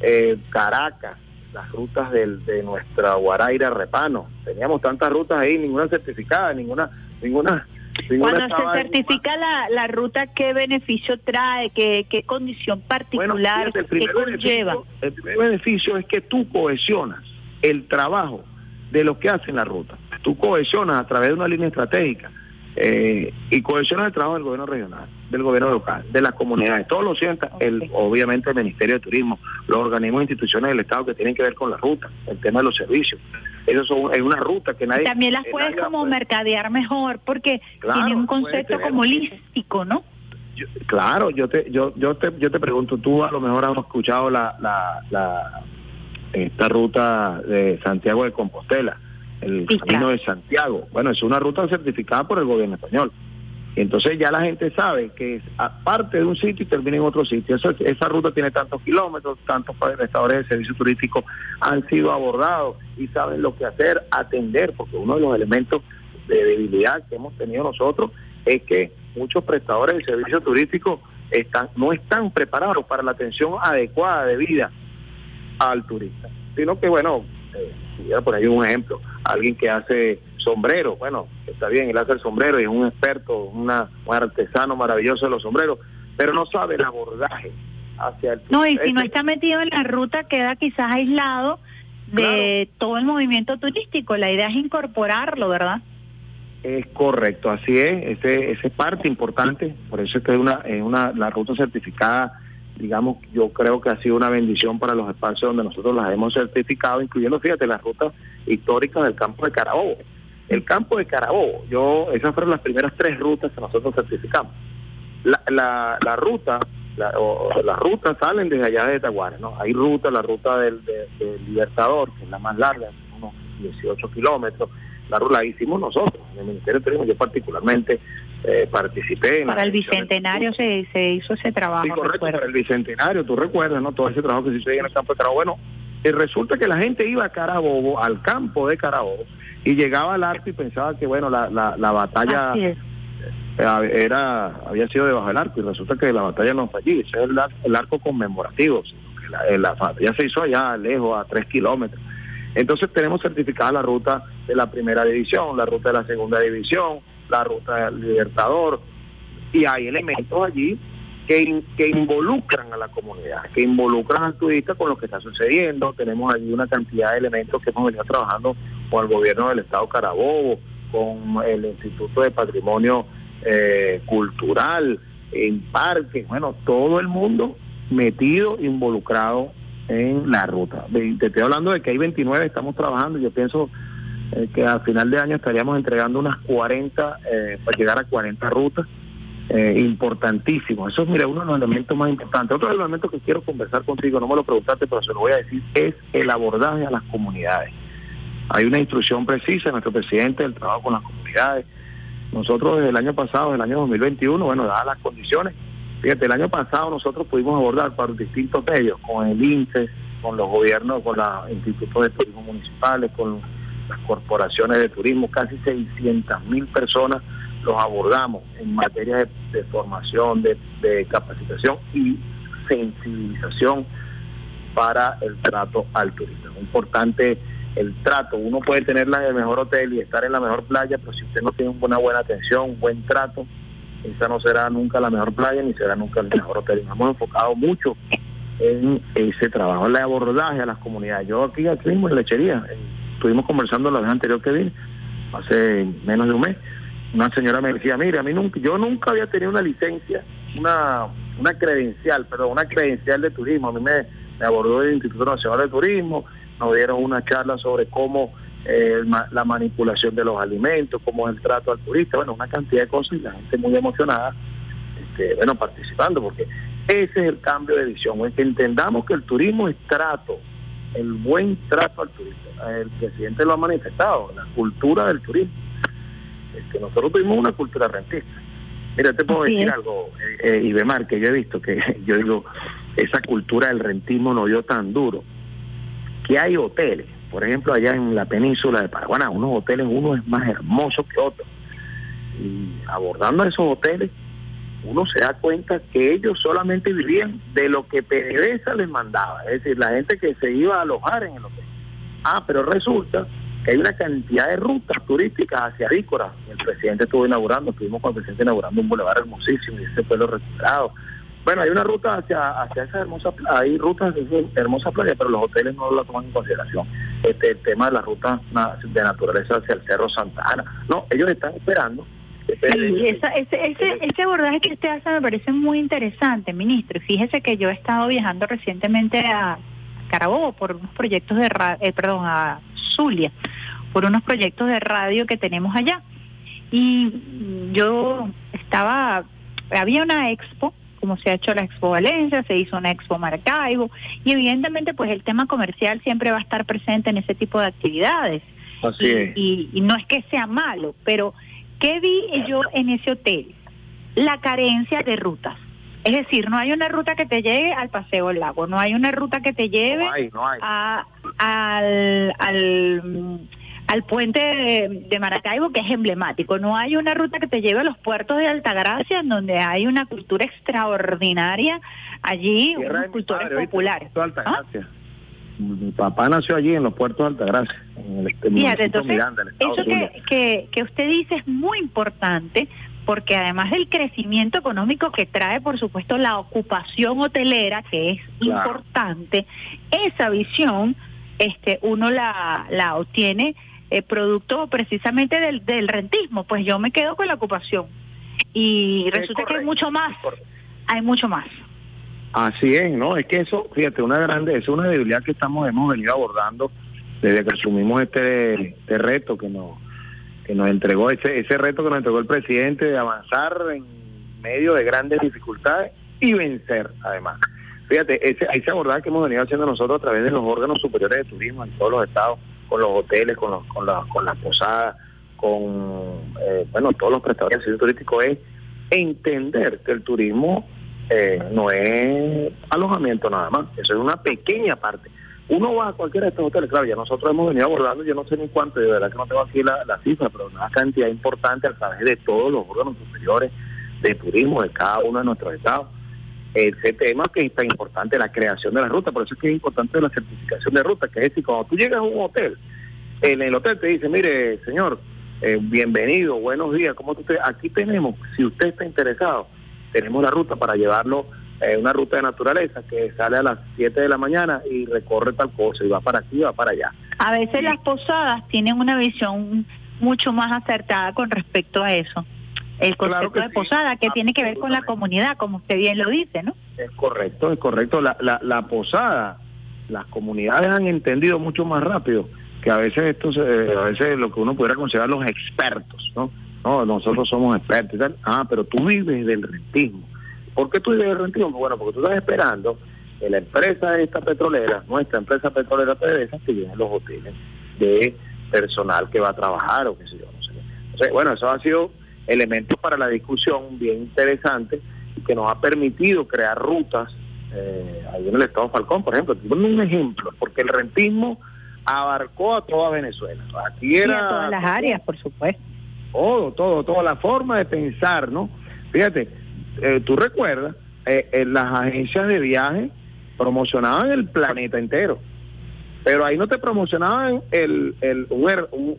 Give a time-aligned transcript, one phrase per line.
[0.00, 1.16] eh, Caracas,
[1.52, 4.28] las rutas del, de nuestra Guaraira Repano.
[4.44, 7.66] Teníamos tantas rutas ahí, ninguna certificada, ninguna ninguna
[8.18, 11.70] cuando se certifica la, la ruta, ¿qué beneficio trae?
[11.70, 13.72] ¿Qué, qué condición particular?
[13.74, 14.76] el ¿Qué conlleva?
[15.00, 17.20] el primer beneficio es que tú cohesionas
[17.62, 18.44] el trabajo
[18.90, 19.96] de los que hacen la ruta.
[20.22, 22.30] Tú cohesionas a través de una línea estratégica
[22.76, 26.86] eh, y cohesionas el trabajo del gobierno regional, del gobierno local, de las comunidades.
[26.88, 31.06] Todos lo sientan, el, obviamente el Ministerio de Turismo, los organismos e instituciones del Estado
[31.06, 33.20] que tienen que ver con la ruta, el tema de los servicios.
[33.66, 35.04] Eso es una ruta que nadie...
[35.04, 40.04] También las puedes como mercadear mejor porque tiene un concepto como holístico, ¿no?
[40.86, 44.30] claro, yo te, yo, yo te, yo te pregunto, tú a lo mejor has escuchado
[44.30, 45.64] la, la, la
[46.32, 48.96] esta ruta de Santiago de Compostela,
[49.40, 50.88] el camino de Santiago.
[50.92, 53.12] Bueno, es una ruta certificada por el gobierno español.
[53.76, 57.24] Entonces ya la gente sabe que es aparte de un sitio y termina en otro
[57.24, 57.56] sitio.
[57.56, 61.24] Esa, ruta tiene tantos kilómetros, tantos restauradores de servicio turístico
[61.60, 65.82] han sido abordados y saben lo que hacer, atender, porque uno de los elementos
[66.28, 68.12] de debilidad que hemos tenido nosotros
[68.46, 71.00] es que muchos prestadores de servicio turístico
[71.30, 74.70] están, no están preparados para la atención adecuada de vida
[75.58, 81.26] al turista, sino que bueno, eh, por ahí un ejemplo, alguien que hace sombrero, bueno,
[81.46, 85.30] está bien, él hace el sombrero y es un experto, una, un artesano maravilloso de
[85.30, 85.78] los sombreros,
[86.16, 87.50] pero no sabe el abordaje
[87.98, 91.58] hacia el No, y si no está metido en la ruta, queda quizás aislado
[92.08, 94.16] de todo el movimiento turístico.
[94.16, 95.80] La idea es incorporarlo, ¿verdad?
[96.62, 100.60] Es correcto, así es, ese, ese es parte importante, por eso es que es una,
[100.64, 102.38] es una, la ruta certificada
[102.76, 106.34] digamos, yo creo que ha sido una bendición para los espacios donde nosotros las hemos
[106.34, 108.12] certificado, incluyendo, fíjate, las rutas
[108.46, 109.96] históricas del campo de Carabobo.
[110.48, 114.52] El campo de Carabobo, yo, esas fueron las primeras tres rutas que nosotros certificamos.
[115.24, 116.60] La, la, la ruta,
[116.96, 117.12] la,
[117.64, 119.58] las rutas salen desde allá de Taguares, ¿no?
[119.58, 120.80] Hay ruta, la ruta del,
[121.46, 124.68] Libertador, que es la más larga, unos 18 kilómetros,
[125.08, 128.00] la ruta la hicimos nosotros, en el Ministerio de Turismo, yo particularmente
[128.44, 129.44] eh, participé.
[129.46, 131.84] para el Bicentenario se, se hizo ese trabajo.
[131.84, 133.92] Sí, correcto, para el Bicentenario, tú recuerdas, ¿no?
[133.92, 135.36] Todo ese trabajo que se hizo ahí en el campo de Carabobo.
[135.36, 135.58] Bueno,
[136.04, 139.24] eh, resulta que la gente iba a Carabobo, al campo de Carabobo,
[139.64, 142.76] y llegaba al arco y pensaba que, bueno, la, la, la batalla eh,
[143.56, 147.22] era había sido debajo del arco, y resulta que la batalla no fue allí, ese
[147.22, 147.30] es
[147.64, 148.82] el, arco conmemorativo,
[149.30, 152.00] la, la batalla se hizo allá lejos, a tres kilómetros.
[152.54, 157.00] Entonces tenemos certificada la ruta de la primera división, la ruta de la segunda división,
[157.28, 158.80] la ruta del Libertador,
[159.52, 160.78] y hay elementos allí
[161.26, 165.92] que, que involucran a la comunidad, que involucran al turista con lo que está sucediendo.
[165.94, 168.56] Tenemos allí una cantidad de elementos que hemos venido trabajando
[168.94, 170.60] con el gobierno del Estado Carabobo,
[170.92, 173.06] con el Instituto de Patrimonio
[173.44, 175.00] eh, Cultural,
[175.32, 177.56] en parques, bueno, todo el mundo
[177.90, 179.50] metido, involucrado
[179.88, 180.86] en la ruta.
[180.92, 183.68] Te estoy hablando de que hay 29, estamos trabajando, yo pienso
[184.30, 188.48] eh, que al final de año estaríamos entregando unas 40, eh, para llegar a 40
[188.50, 188.86] rutas.
[189.50, 190.88] Eh, importantísimo.
[190.88, 192.56] Eso es, mira, uno de los elementos más importantes.
[192.56, 195.36] Otro elemento que quiero conversar contigo, no me lo preguntaste, pero se lo voy a
[195.36, 197.70] decir, es el abordaje a las comunidades.
[198.48, 201.66] Hay una instrucción precisa de nuestro presidente del trabajo con las comunidades.
[202.32, 205.54] Nosotros desde el año pasado, desde el año 2021, bueno, dadas las condiciones,
[206.02, 209.88] fíjate, el año pasado nosotros pudimos abordar por distintos medios, con el INSE,
[210.20, 213.40] con los gobiernos, con los institutos de turismo municipales, con
[213.88, 217.22] las corporaciones de turismo, casi 600 mil personas
[217.64, 222.18] los abordamos en materia de, formación, de, capacitación y
[222.68, 223.86] sensibilización
[224.74, 226.50] para el trato al turismo.
[226.54, 227.38] Es importante
[227.76, 228.36] el trato.
[228.36, 231.24] Uno puede tenerla en el mejor hotel y estar en la mejor playa, pero si
[231.24, 233.46] usted no tiene una buena atención, un buen trato,
[234.04, 236.84] esa no será nunca la mejor playa ni será nunca el mejor hotel.
[236.84, 237.96] Nos hemos enfocado mucho
[238.60, 241.26] en ese trabajo, el abordaje a las comunidades.
[241.28, 242.64] Yo aquí, aquí mismo en Lechería,
[243.14, 244.72] estuvimos conversando la vez anterior que vine,
[245.32, 246.56] hace menos de un mes,
[247.14, 250.24] una señora me decía, mire, a mí nunca, yo nunca había tenido una licencia,
[250.58, 251.06] una,
[251.38, 253.68] una credencial, perdón, una credencial de turismo.
[253.68, 256.24] A mí me, abordó el Instituto Nacional de Turismo,
[256.58, 258.32] nos dieron una charla sobre cómo
[258.64, 262.82] eh, la manipulación de los alimentos, cómo es el trato al turista, bueno, una cantidad
[262.82, 264.34] de cosas y la gente muy emocionada,
[265.00, 266.46] este, bueno, participando, porque
[266.88, 270.38] ese es el cambio de visión, es que entendamos que el turismo es trato,
[270.94, 272.80] el buen trato al turista.
[272.80, 275.52] El presidente lo ha manifestado, la cultura del turismo.
[276.56, 278.30] Es que nosotros tuvimos una cultura rentista.
[278.96, 282.44] Mira, te puedo decir algo, eh, eh, Ibemar, que yo he visto que yo digo,
[282.96, 285.24] esa cultura del rentismo no dio tan duro,
[286.26, 290.26] que hay hoteles, por ejemplo, allá en la península de Paraguaná, unos hoteles, uno es
[290.26, 291.44] más hermoso que otro.
[292.40, 294.10] Y abordando esos hoteles,
[294.84, 299.62] uno se da cuenta que ellos solamente vivían de lo que PDVSA les mandaba, es
[299.62, 301.64] decir, la gente que se iba a alojar en el hotel.
[302.22, 303.26] Ah, pero resulta
[303.64, 306.32] que hay una cantidad de rutas turísticas hacia Rícora.
[306.50, 310.26] El presidente estuvo inaugurando, estuvimos con el presidente inaugurando un bulevar hermosísimo y ese pueblo
[310.26, 310.92] recuperado.
[311.44, 315.30] Bueno, hay una ruta hacia, hacia esa hermosa hay rutas de esa hermosa playa, pero
[315.30, 316.88] los hoteles no la toman en consideración.
[317.22, 320.64] Este, el tema de las rutas de naturaleza hacia el Cerro Santa Ana.
[320.88, 322.06] No, ellos están esperando
[322.46, 327.00] Sí, ese, ese, ese abordaje que usted hace me parece muy interesante, ministro.
[327.00, 329.58] Fíjese que yo he estado viajando recientemente a
[330.10, 332.60] Carabobo por unos proyectos de radio, eh, perdón, a
[332.94, 333.32] Zulia,
[333.92, 336.02] por unos proyectos de radio que tenemos allá.
[336.70, 339.24] Y yo estaba,
[339.70, 340.74] había una expo,
[341.04, 343.90] como se ha hecho la Expo Valencia, se hizo una Expo Maracaibo,
[344.24, 347.66] y evidentemente pues el tema comercial siempre va a estar presente en ese tipo de
[347.66, 348.42] actividades.
[348.82, 351.34] Así y, y no es que sea malo, pero
[351.78, 353.54] ¿Qué vi yo en ese hotel?
[354.14, 355.56] la carencia de rutas.
[356.04, 358.94] Es decir, no hay una ruta que te lleve al Paseo del Lago, no hay
[358.94, 360.06] una ruta que te lleve
[360.62, 361.04] A,
[361.38, 363.40] al, al,
[364.04, 366.58] puente de, Maracaibo, que es emblemático.
[366.58, 369.86] No hay una ruta que te lleve a los puertos de Altagracia, en donde hay
[369.86, 371.80] una cultura extraordinaria
[372.22, 374.10] allí, unas culturas populares.
[374.16, 374.62] ¿Ah?
[375.58, 377.84] Mi papá nació allí en los puertos de Altagracia.
[377.96, 379.22] En el, Fíjate, entonces,
[379.60, 382.68] eso que, que, que usted dice es muy importante
[383.04, 389.46] porque además del crecimiento económico que trae, por supuesto, la ocupación hotelera, que es importante,
[389.90, 390.96] esa visión
[391.38, 393.54] este, uno la, la obtiene
[393.90, 397.86] eh, producto precisamente del, del rentismo, pues yo me quedo con la ocupación.
[398.52, 400.16] Y resulta que hay mucho más,
[400.86, 401.46] hay mucho más.
[402.32, 403.16] Así es, ¿no?
[403.16, 406.70] Es que eso, fíjate, una grande, es una debilidad que estamos, hemos venido abordando
[407.22, 409.78] desde que asumimos este, este reto que nos
[410.44, 413.84] que nos entregó ese, ese reto que nos entregó el presidente de avanzar en
[414.42, 417.40] medio de grandes dificultades y vencer además.
[417.88, 421.18] Fíjate, ese, ese abordaje que hemos venido haciendo nosotros a través de los órganos superiores
[421.18, 422.38] de turismo en todos los estados,
[422.68, 424.96] con los hoteles, con, los, con, la, con las posadas,
[425.36, 428.38] con eh, bueno todos los prestadores de servicio turístico es
[428.90, 430.68] entender que el turismo
[431.10, 435.10] eh, no es alojamiento nada más, eso es una pequeña parte
[435.48, 438.26] uno va a cualquiera de estos hoteles, claro, ya nosotros hemos venido abordando, yo no
[438.26, 441.66] sé ni cuánto, de verdad que no tengo aquí la, cifra, pero una cantidad importante
[441.66, 443.52] a través de todos los órganos superiores
[444.00, 445.88] de turismo de cada uno de nuestros estados.
[446.54, 449.48] Ese tema que es tan importante, la creación de la ruta, por eso es que
[449.48, 452.56] es importante la certificación de ruta, que es decir, cuando tú llegas a un hotel,
[453.22, 455.00] en el hotel te dice, mire, señor,
[455.42, 457.36] eh, bienvenido, buenos días, ¿cómo usted?
[457.44, 459.48] Aquí tenemos, si usted está interesado,
[459.92, 461.26] tenemos la ruta para llevarlo
[461.60, 465.32] eh, una ruta de naturaleza que sale a las 7 de la mañana y recorre
[465.32, 466.92] tal cosa y va para aquí, va para allá.
[467.18, 469.64] A veces las posadas tienen una visión
[470.00, 472.24] mucho más acertada con respecto a eso.
[472.84, 476.10] El concepto de posada que tiene que ver con la comunidad, como usted bien lo
[476.10, 476.54] dice, ¿no?
[476.76, 478.00] Es correcto, es correcto.
[478.00, 479.38] La, la, la posada,
[479.88, 482.28] las comunidades han entendido mucho más rápido
[482.62, 486.30] que a veces esto, a veces lo que uno pudiera considerar los expertos, ¿no?
[486.64, 488.16] No, nosotros somos expertos y tal.
[488.22, 490.14] Ah, pero tú vives del rentismo
[490.54, 491.50] ¿Por qué tú dices rentismo?
[491.50, 492.78] Bueno, porque tú estás esperando
[493.18, 497.34] que la empresa esta petrolera, nuestra empresa petrolera PDVSA, que llenen los hoteles
[497.78, 498.16] de
[498.50, 500.52] personal que va a trabajar o qué sé yo, no sé.
[500.84, 501.90] Entonces, bueno, eso ha sido
[502.26, 504.80] elementos para la discusión bien interesante
[505.16, 507.14] y que nos ha permitido crear rutas
[507.54, 509.36] eh, ahí en el estado de Falcón, por ejemplo.
[509.50, 511.40] Un ejemplo, porque el rentismo
[511.84, 513.42] abarcó a toda Venezuela.
[513.70, 514.26] Aquí era...
[514.26, 515.62] a todas las áreas, por supuesto.
[516.12, 518.48] Todo, todo, toda la forma de pensar, ¿no?
[518.92, 519.28] Fíjate,
[519.82, 522.90] eh, tú recuerdas, eh, las agencias de viaje
[523.36, 525.18] promocionaban el planeta entero.
[526.04, 528.26] Pero ahí no te promocionaban el, el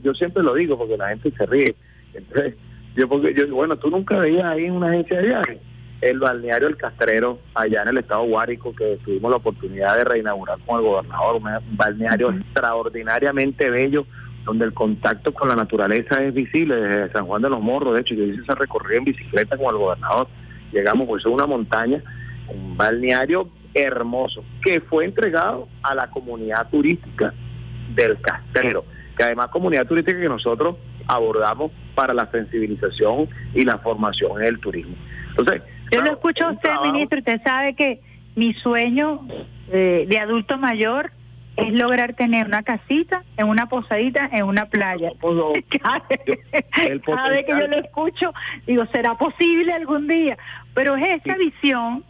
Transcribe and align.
yo 0.01 0.13
siempre 0.15 0.43
lo 0.43 0.55
digo 0.55 0.77
porque 0.77 0.97
la 0.97 1.09
gente 1.09 1.31
se 1.37 1.45
ríe. 1.45 1.75
Entonces, 2.13 2.55
yo 2.95 3.07
porque 3.07 3.33
yo 3.33 3.47
bueno, 3.53 3.77
tú 3.77 3.89
nunca 3.89 4.17
veías 4.17 4.45
ahí 4.45 4.65
en 4.65 4.73
una 4.73 4.89
agencia 4.89 5.17
de 5.17 5.27
viaje 5.27 5.59
el 6.01 6.19
balneario 6.19 6.67
El 6.67 6.77
Castrero 6.77 7.39
allá 7.53 7.81
en 7.81 7.87
el 7.89 7.97
estado 7.97 8.23
Guárico 8.23 8.75
que 8.75 8.99
tuvimos 9.03 9.31
la 9.31 9.37
oportunidad 9.37 9.97
de 9.97 10.03
reinaugurar 10.03 10.59
con 10.65 10.79
el 10.79 10.85
gobernador, 10.85 11.35
un 11.37 11.77
balneario 11.77 12.31
extraordinariamente 12.31 13.69
bello 13.69 14.05
donde 14.43 14.65
el 14.65 14.73
contacto 14.73 15.33
con 15.33 15.47
la 15.47 15.55
naturaleza 15.55 16.23
es 16.23 16.33
visible 16.33 16.75
desde 16.75 17.11
San 17.11 17.25
Juan 17.25 17.41
de 17.41 17.49
los 17.49 17.61
Morros, 17.61 17.95
de 17.95 18.01
hecho 18.01 18.13
yo 18.13 18.25
hice 18.25 18.41
esa 18.41 18.55
recorrida 18.55 18.99
en 18.99 19.05
bicicleta 19.05 19.57
con 19.57 19.67
el 19.67 19.77
gobernador 19.77 20.27
llegamos 20.71 21.07
pues 21.07 21.25
a 21.25 21.29
una 21.29 21.45
montaña, 21.45 22.01
un 22.49 22.77
balneario 22.77 23.49
hermoso, 23.73 24.43
que 24.63 24.81
fue 24.81 25.05
entregado 25.05 25.67
a 25.81 25.95
la 25.95 26.09
comunidad 26.09 26.69
turística 26.69 27.33
del 27.95 28.19
Castrero, 28.21 28.85
que 29.17 29.23
además 29.23 29.49
comunidad 29.49 29.87
turística 29.87 30.19
que 30.19 30.29
nosotros 30.29 30.75
abordamos 31.07 31.71
para 31.95 32.13
la 32.13 32.29
sensibilización 32.31 33.29
y 33.53 33.63
la 33.63 33.77
formación 33.79 34.41
en 34.41 34.47
el 34.47 34.59
turismo. 34.59 34.95
Entonces, 35.29 35.61
yo 35.91 36.01
lo 36.01 36.11
escucho 36.11 36.45
a 36.45 36.51
usted, 36.51 36.69
ministro, 36.83 37.19
usted 37.19 37.41
sabe 37.43 37.75
que 37.75 38.01
mi 38.35 38.53
sueño 38.53 39.21
eh, 39.71 40.05
de 40.07 40.19
adulto 40.19 40.57
mayor 40.57 41.11
es 41.57 41.73
lograr 41.73 42.13
tener 42.15 42.47
una 42.47 42.63
casita, 42.63 43.23
en 43.37 43.47
una 43.47 43.67
posadita, 43.67 44.29
en 44.31 44.43
una 44.43 44.65
playa. 44.65 45.11
cada, 45.81 47.29
vez 47.29 47.45
que 47.45 47.51
yo 47.51 47.67
lo 47.67 47.77
escucho, 47.77 48.33
digo, 48.67 48.85
¿será 48.91 49.15
posible 49.15 49.71
algún 49.73 50.07
día? 50.07 50.37
Pero 50.73 50.95
es 50.95 51.21
esa 51.21 51.37
visión 51.37 52.03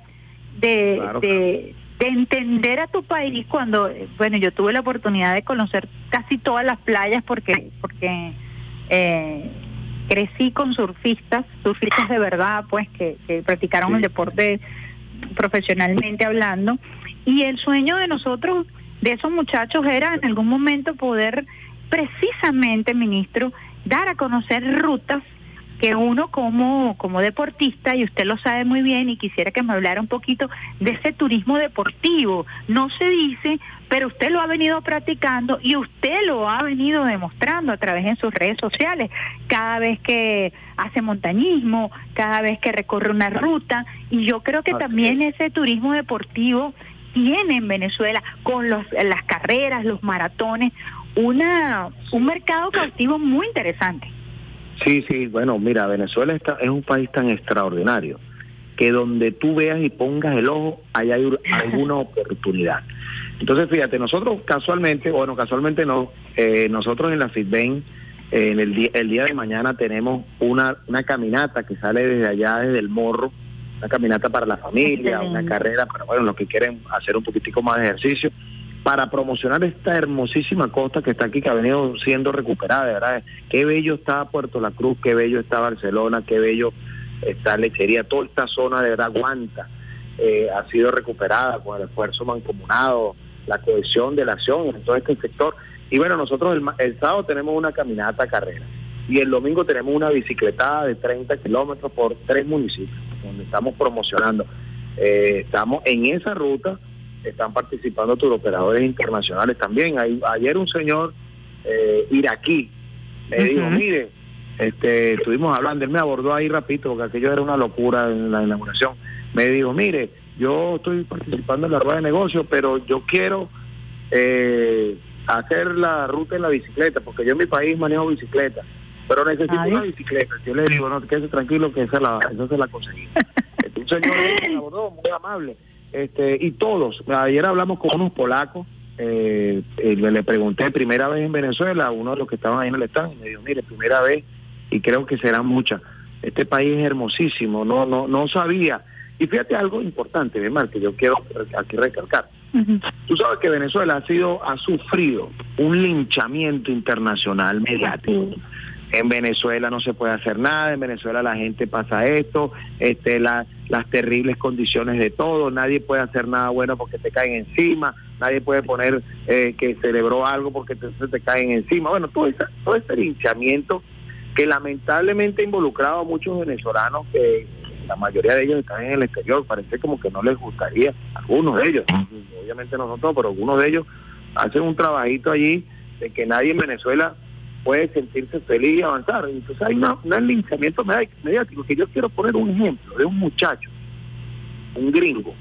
de, 0.58 1.01
de, 1.21 1.75
entender 1.99 2.79
a 2.79 2.88
tu 2.88 3.03
país 3.03 3.45
cuando, 3.47 3.89
bueno, 4.17 4.38
yo 4.38 4.51
tuve 4.51 4.73
la 4.73 4.81
oportunidad 4.81 5.34
de 5.34 5.43
conocer 5.43 5.88
casi 6.10 6.38
todas 6.38 6.65
las 6.65 6.77
playas 6.79 7.23
porque, 7.23 7.71
porque 7.81 8.34
eh, 8.89 9.50
crecí 10.08 10.52
con 10.52 10.74
surfistas, 10.74 11.45
surfistas 11.63 12.10
de 12.10 12.19
verdad, 12.19 12.65
pues, 12.69 12.88
que, 12.89 13.17
que 13.28 13.41
practicaron 13.43 13.95
el 13.95 14.02
deporte 14.02 14.60
profesionalmente 15.36 16.26
hablando. 16.26 16.78
Y 17.26 17.43
el 17.43 17.58
sueño 17.58 17.98
de 17.98 18.08
nosotros 18.08 18.67
de 19.02 19.13
esos 19.13 19.32
muchachos 19.32 19.86
era 19.86 20.15
en 20.15 20.26
algún 20.26 20.48
momento 20.48 20.95
poder 20.95 21.45
precisamente, 21.89 22.93
ministro, 22.93 23.52
dar 23.86 24.08
a 24.10 24.15
conocer 24.15 24.82
rutas 24.82 25.24
que 25.80 25.96
uno 25.96 26.30
como, 26.30 26.98
como 26.98 27.22
deportista, 27.22 27.96
y 27.96 28.04
usted 28.04 28.26
lo 28.26 28.38
sabe 28.38 28.66
muy 28.66 28.82
bien, 28.82 29.10
y 29.10 29.18
quisiera 29.18 29.52
que 29.52 29.64
me 29.64 29.74
hablara 29.74 30.02
un 30.02 30.08
poquito 30.08 30.50
de 30.80 30.92
ese 30.92 31.14
turismo 31.14 31.58
deportivo. 31.58 32.46
No 32.68 32.90
se 32.92 33.10
dice, 33.10 33.60
pero 33.90 34.08
usted 34.08 34.30
lo 34.30 34.42
ha 34.42 34.48
venido 34.48 34.82
practicando 34.82 35.60
y 35.62 35.76
usted 35.76 36.26
lo 36.26 36.50
ha 36.50 36.64
venido 36.64 37.04
demostrando 37.04 37.74
a 37.74 37.78
través 37.78 38.06
de 38.06 38.16
sus 38.16 38.34
redes 38.34 38.58
sociales. 38.60 39.12
Cada 39.48 39.80
vez 39.80 40.00
que 40.00 40.54
hace 40.78 41.02
montañismo, 41.02 41.92
cada 42.14 42.42
vez 42.42 42.60
que 42.60 42.72
recorre 42.72 43.12
una 43.12 43.30
ruta, 43.30 43.86
y 44.10 44.26
yo 44.26 44.42
creo 44.42 44.64
que 44.64 44.74
también 44.74 45.22
ese 45.22 45.50
turismo 45.50 45.94
deportivo 45.94 46.74
tiene 47.14 47.58
en 47.58 47.68
Venezuela 47.68 48.22
con 48.44 48.70
los, 48.70 48.86
las 48.92 49.24
carreras, 49.24 49.86
los 49.86 50.04
maratones, 50.04 50.74
una 51.16 51.88
un 52.12 52.26
mercado 52.26 52.72
cautivo 52.72 53.18
muy 53.18 53.48
interesante. 53.48 54.14
Sí, 54.84 55.06
sí, 55.08 55.28
bueno, 55.28 55.58
mira, 55.58 55.88
Venezuela 55.88 56.34
está, 56.34 56.58
es 56.62 56.70
un 56.70 56.84
país 56.84 57.10
tan 57.12 57.30
extraordinario 57.30 58.20
que 58.76 58.92
donde 58.92 59.32
tú 59.32 59.56
veas 59.56 59.82
y 59.82 59.90
pongas 59.90 60.38
el 60.38 60.50
ojo, 60.50 60.82
ahí 60.94 61.12
hay 61.12 61.30
alguna 61.52 61.96
oportunidad. 61.96 62.84
Entonces, 63.40 63.70
fíjate, 63.70 64.00
nosotros 64.00 64.42
casualmente, 64.46 65.12
bueno, 65.12 65.36
casualmente 65.36 65.86
no, 65.86 66.12
eh, 66.36 66.68
nosotros 66.70 67.12
en 67.12 67.20
la 67.20 67.30
FITBEN 67.30 67.84
En 68.32 68.60
el 68.60 68.74
día, 68.74 68.90
el 68.94 69.10
día 69.10 69.26
de 69.26 69.34
mañana 69.34 69.76
tenemos 69.78 70.26
una, 70.40 70.78
una 70.88 71.04
caminata 71.04 71.64
que 71.64 71.76
sale 71.78 72.06
desde 72.06 72.28
allá, 72.28 72.60
desde 72.60 72.80
el 72.80 72.90
morro, 72.90 73.32
una 73.78 73.88
caminata 73.88 74.30
para 74.30 74.46
la 74.46 74.58
familia, 74.58 75.22
una 75.22 75.46
carrera 75.46 75.86
para 75.86 76.06
bueno, 76.06 76.24
los 76.24 76.36
que 76.36 76.46
quieren 76.46 76.82
hacer 76.92 77.16
un 77.16 77.24
poquitico 77.24 77.62
más 77.62 77.78
de 77.78 77.86
ejercicio, 77.86 78.32
para 78.86 79.10
promocionar 79.10 79.63
esta 79.63 79.98
hermosísima 79.98 80.71
costa 80.71 81.02
que 81.02 81.10
está 81.10 81.26
aquí, 81.26 81.41
que 81.41 81.50
ha 81.50 81.56
venido 81.56 81.98
siendo 81.98 82.32
recuperada, 82.32 82.86
de 82.86 82.93
verdad. 82.93 83.24
Qué 83.50 83.65
bello 83.65 83.95
está 83.95 84.26
Puerto 84.26 84.62
La 84.62 84.69
Cruz, 84.69 85.00
qué 85.02 85.15
bello 85.15 85.39
está 85.39 85.60
Barcelona, 85.60 86.24
qué 86.24 86.38
bello 86.38 86.71
está 87.24 87.58
Lechería, 87.58 88.04
toda 88.04 88.26
esta 88.26 88.45
zona 88.45 88.84
de 88.84 88.91
verdad 88.91 89.08
aguanta, 89.08 89.67
eh, 90.19 90.50
ha 90.56 90.69
sido 90.69 90.91
recuperada 90.91 91.58
con 91.63 91.82
el 91.82 91.88
esfuerzo 91.88 92.26
mancomunado, 92.26 93.15
la 93.48 93.58
cohesión 93.58 94.15
de 94.15 94.24
la 94.24 94.34
acción 94.34 94.76
en 94.76 94.84
todo 94.84 94.95
este 94.95 95.15
sector. 95.15 95.56
Y 95.89 95.98
bueno, 95.98 96.15
nosotros 96.15 96.56
el, 96.78 97.00
sábado 97.00 97.24
tenemos 97.26 97.58
una 97.58 97.71
caminata 97.71 98.28
carrera 98.28 98.67
y 99.10 99.19
el 99.19 99.32
domingo 99.32 99.65
tenemos 99.65 99.95
una 99.95 100.12
bicicletada 100.12 100.86
de 100.86 100.93
30 100.93 101.38
kilómetros 101.38 101.91
por 101.91 102.15
tres 102.28 102.45
municipios, 102.45 103.00
donde 103.24 103.45
estamos 103.45 103.74
promocionando. 103.74 104.45
Eh, 104.98 105.41
estamos 105.43 105.82
en 105.86 106.06
esa 106.06 106.36
ruta, 106.36 106.78
están 107.30 107.54
participando 107.54 108.14
operadores 108.14 108.84
internacionales 108.84 109.58
también. 109.58 110.00
Hay, 110.00 110.20
ayer 110.28 110.58
un 110.58 110.68
señor 110.68 111.14
eh, 111.64 112.08
iraquí 112.12 112.70
me 113.30 113.44
dijo, 113.44 113.70
mire, 113.70 114.10
este, 114.58 115.14
estuvimos 115.14 115.58
hablando, 115.58 115.84
él 115.84 115.92
me 115.92 116.00
abordó 116.00 116.34
ahí 116.34 116.48
rapidito, 116.48 116.90
porque 116.90 117.04
aquello 117.04 117.34
era 117.34 117.42
una 117.42 117.58
locura 117.58 118.10
en 118.10 118.32
la 118.32 118.44
inauguración. 118.44 118.96
Me 119.34 119.48
dijo, 119.48 119.74
mire, 119.74 120.10
yo 120.38 120.76
estoy 120.76 121.04
participando 121.04 121.68
en 121.68 121.74
la 121.74 121.80
rueda 121.80 121.98
de 121.98 122.04
negocio, 122.04 122.44
pero 122.46 122.86
yo 122.86 123.04
quiero 123.06 123.50
eh, 124.12 124.98
hacer 125.28 125.76
la 125.76 126.08
ruta 126.08 126.36
en 126.36 126.44
la 126.44 126.50
bicicleta, 126.50 127.02
porque 127.02 127.26
yo 127.26 127.32
en 127.32 127.40
mi 127.40 127.46
país 127.46 127.78
manejo 127.78 128.08
bicicleta, 128.08 128.62
pero 129.08 129.26
necesito 129.26 129.56
una 129.56 129.82
bicicleta. 129.82 130.36
Yo 130.46 130.54
le 130.54 130.66
digo, 130.66 130.88
no, 130.88 131.02
quédese 131.02 131.28
tranquilo 131.28 131.74
que 131.74 131.84
esa, 131.84 132.00
la, 132.00 132.20
esa 132.32 132.48
se 132.48 132.58
la 132.58 132.68
conseguí. 132.68 133.08
Un 133.76 133.90
señor 133.90 134.16
me 134.48 134.56
abordó, 134.56 134.92
muy 134.92 135.12
amable. 135.12 135.58
Este, 135.91 136.38
y 136.39 136.52
todos, 136.52 137.04
ayer 137.08 137.45
hablamos 137.45 137.80
con 137.80 138.00
unos 138.00 138.12
polacos, 138.13 138.67
eh, 138.98 139.62
eh, 139.78 139.95
le 139.95 140.24
pregunté 140.24 140.71
primera 140.71 141.08
vez 141.08 141.26
en 141.26 141.32
Venezuela, 141.32 141.91
uno 141.91 142.12
de 142.12 142.17
los 142.17 142.28
que 142.28 142.36
estaban 142.36 142.60
ahí 142.60 142.69
en 142.69 142.76
el 142.76 142.84
stand, 142.84 143.13
y 143.13 143.15
me 143.17 143.30
dijo, 143.30 143.41
mire, 143.41 143.63
primera 143.63 144.02
vez 144.02 144.24
y 144.71 144.82
creo 144.82 145.06
que 145.06 145.17
serán 145.17 145.45
muchas. 145.45 145.82
Este 146.21 146.45
país 146.45 146.71
es 146.71 146.86
hermosísimo, 146.86 147.65
no 147.65 147.86
no 147.86 148.08
no 148.08 148.28
sabía. 148.28 148.84
Y 149.19 149.28
fíjate 149.28 149.56
algo 149.56 149.82
importante, 149.82 150.50
Mar, 150.50 150.69
que 150.69 150.80
yo 150.80 150.95
quiero 150.95 151.17
aquí 151.58 151.78
recalcar. 151.78 152.28
Tú 153.08 153.17
sabes 153.17 153.39
que 153.39 153.50
Venezuela 153.50 153.98
ha 153.98 154.06
sido 154.06 154.43
ha 154.43 154.58
sufrido 154.58 155.30
un 155.58 155.82
linchamiento 155.82 156.71
internacional 156.71 157.62
mediático. 157.62 158.30
En 158.99 159.10
Venezuela 159.10 159.69
no 159.69 159.79
se 159.79 159.93
puede 159.93 160.13
hacer 160.13 160.39
nada, 160.39 160.73
en 160.73 160.79
Venezuela 160.79 161.21
la 161.21 161.36
gente 161.36 161.67
pasa 161.67 162.05
esto, 162.05 162.51
este 162.79 163.19
las 163.19 163.45
terribles 163.89 164.38
condiciones 164.38 164.99
de 164.99 165.10
todo, 165.10 165.51
nadie 165.51 165.81
puede 165.81 166.01
hacer 166.01 166.27
nada 166.27 166.49
bueno 166.49 166.77
porque 166.77 166.97
te 166.97 167.12
caen 167.12 167.34
encima, 167.34 167.93
nadie 168.19 168.41
puede 168.41 168.63
poner 168.63 169.03
eh, 169.27 169.55
que 169.58 169.75
celebró 169.81 170.25
algo 170.25 170.51
porque 170.51 170.75
te, 170.75 170.88
te 170.89 171.19
caen 171.19 171.51
encima. 171.51 171.89
Bueno, 171.89 172.08
todo, 172.08 172.27
todo 172.63 172.75
ese 172.75 172.95
linchamiento 172.95 173.84
que 174.36 174.45
lamentablemente 174.45 175.41
ha 175.41 175.45
involucrado 175.45 175.99
a 175.99 176.03
muchos 176.03 176.39
venezolanos 176.39 177.05
que 177.12 177.47
la 177.88 177.95
mayoría 177.95 178.36
de 178.36 178.43
ellos 178.43 178.60
están 178.60 178.84
en 178.84 178.93
el 178.93 179.03
exterior, 179.03 179.45
parece 179.45 179.79
como 179.79 179.99
que 179.99 180.10
no 180.10 180.21
les 180.23 180.38
gustaría, 180.38 180.93
algunos 181.13 181.62
de 181.62 181.69
ellos, 181.69 181.86
obviamente 182.41 182.77
no 182.77 182.88
son 182.88 182.99
todos, 182.99 183.15
pero 183.15 183.29
algunos 183.29 183.62
de 183.62 183.67
ellos 183.67 183.86
hacen 184.36 184.62
un 184.63 184.75
trabajito 184.75 185.31
allí 185.31 185.65
de 185.99 186.10
que 186.10 186.25
nadie 186.25 186.51
en 186.51 186.58
Venezuela 186.58 187.15
puede 187.65 187.91
sentirse 187.91 188.39
feliz 188.41 188.80
y 188.80 188.84
avanzar. 188.84 189.28
Entonces 189.28 189.67
hay 189.67 189.75
un 189.75 190.28
linchamiento 190.28 190.86
mediático, 190.86 191.63
que 191.63 191.75
yo 191.75 191.88
quiero 191.88 192.08
poner 192.08 192.36
un 192.36 192.51
ejemplo 192.51 192.95
de 192.95 193.04
un 193.04 193.17
muchacho, 193.17 193.69
un 194.75 194.91
gringo, 194.91 195.34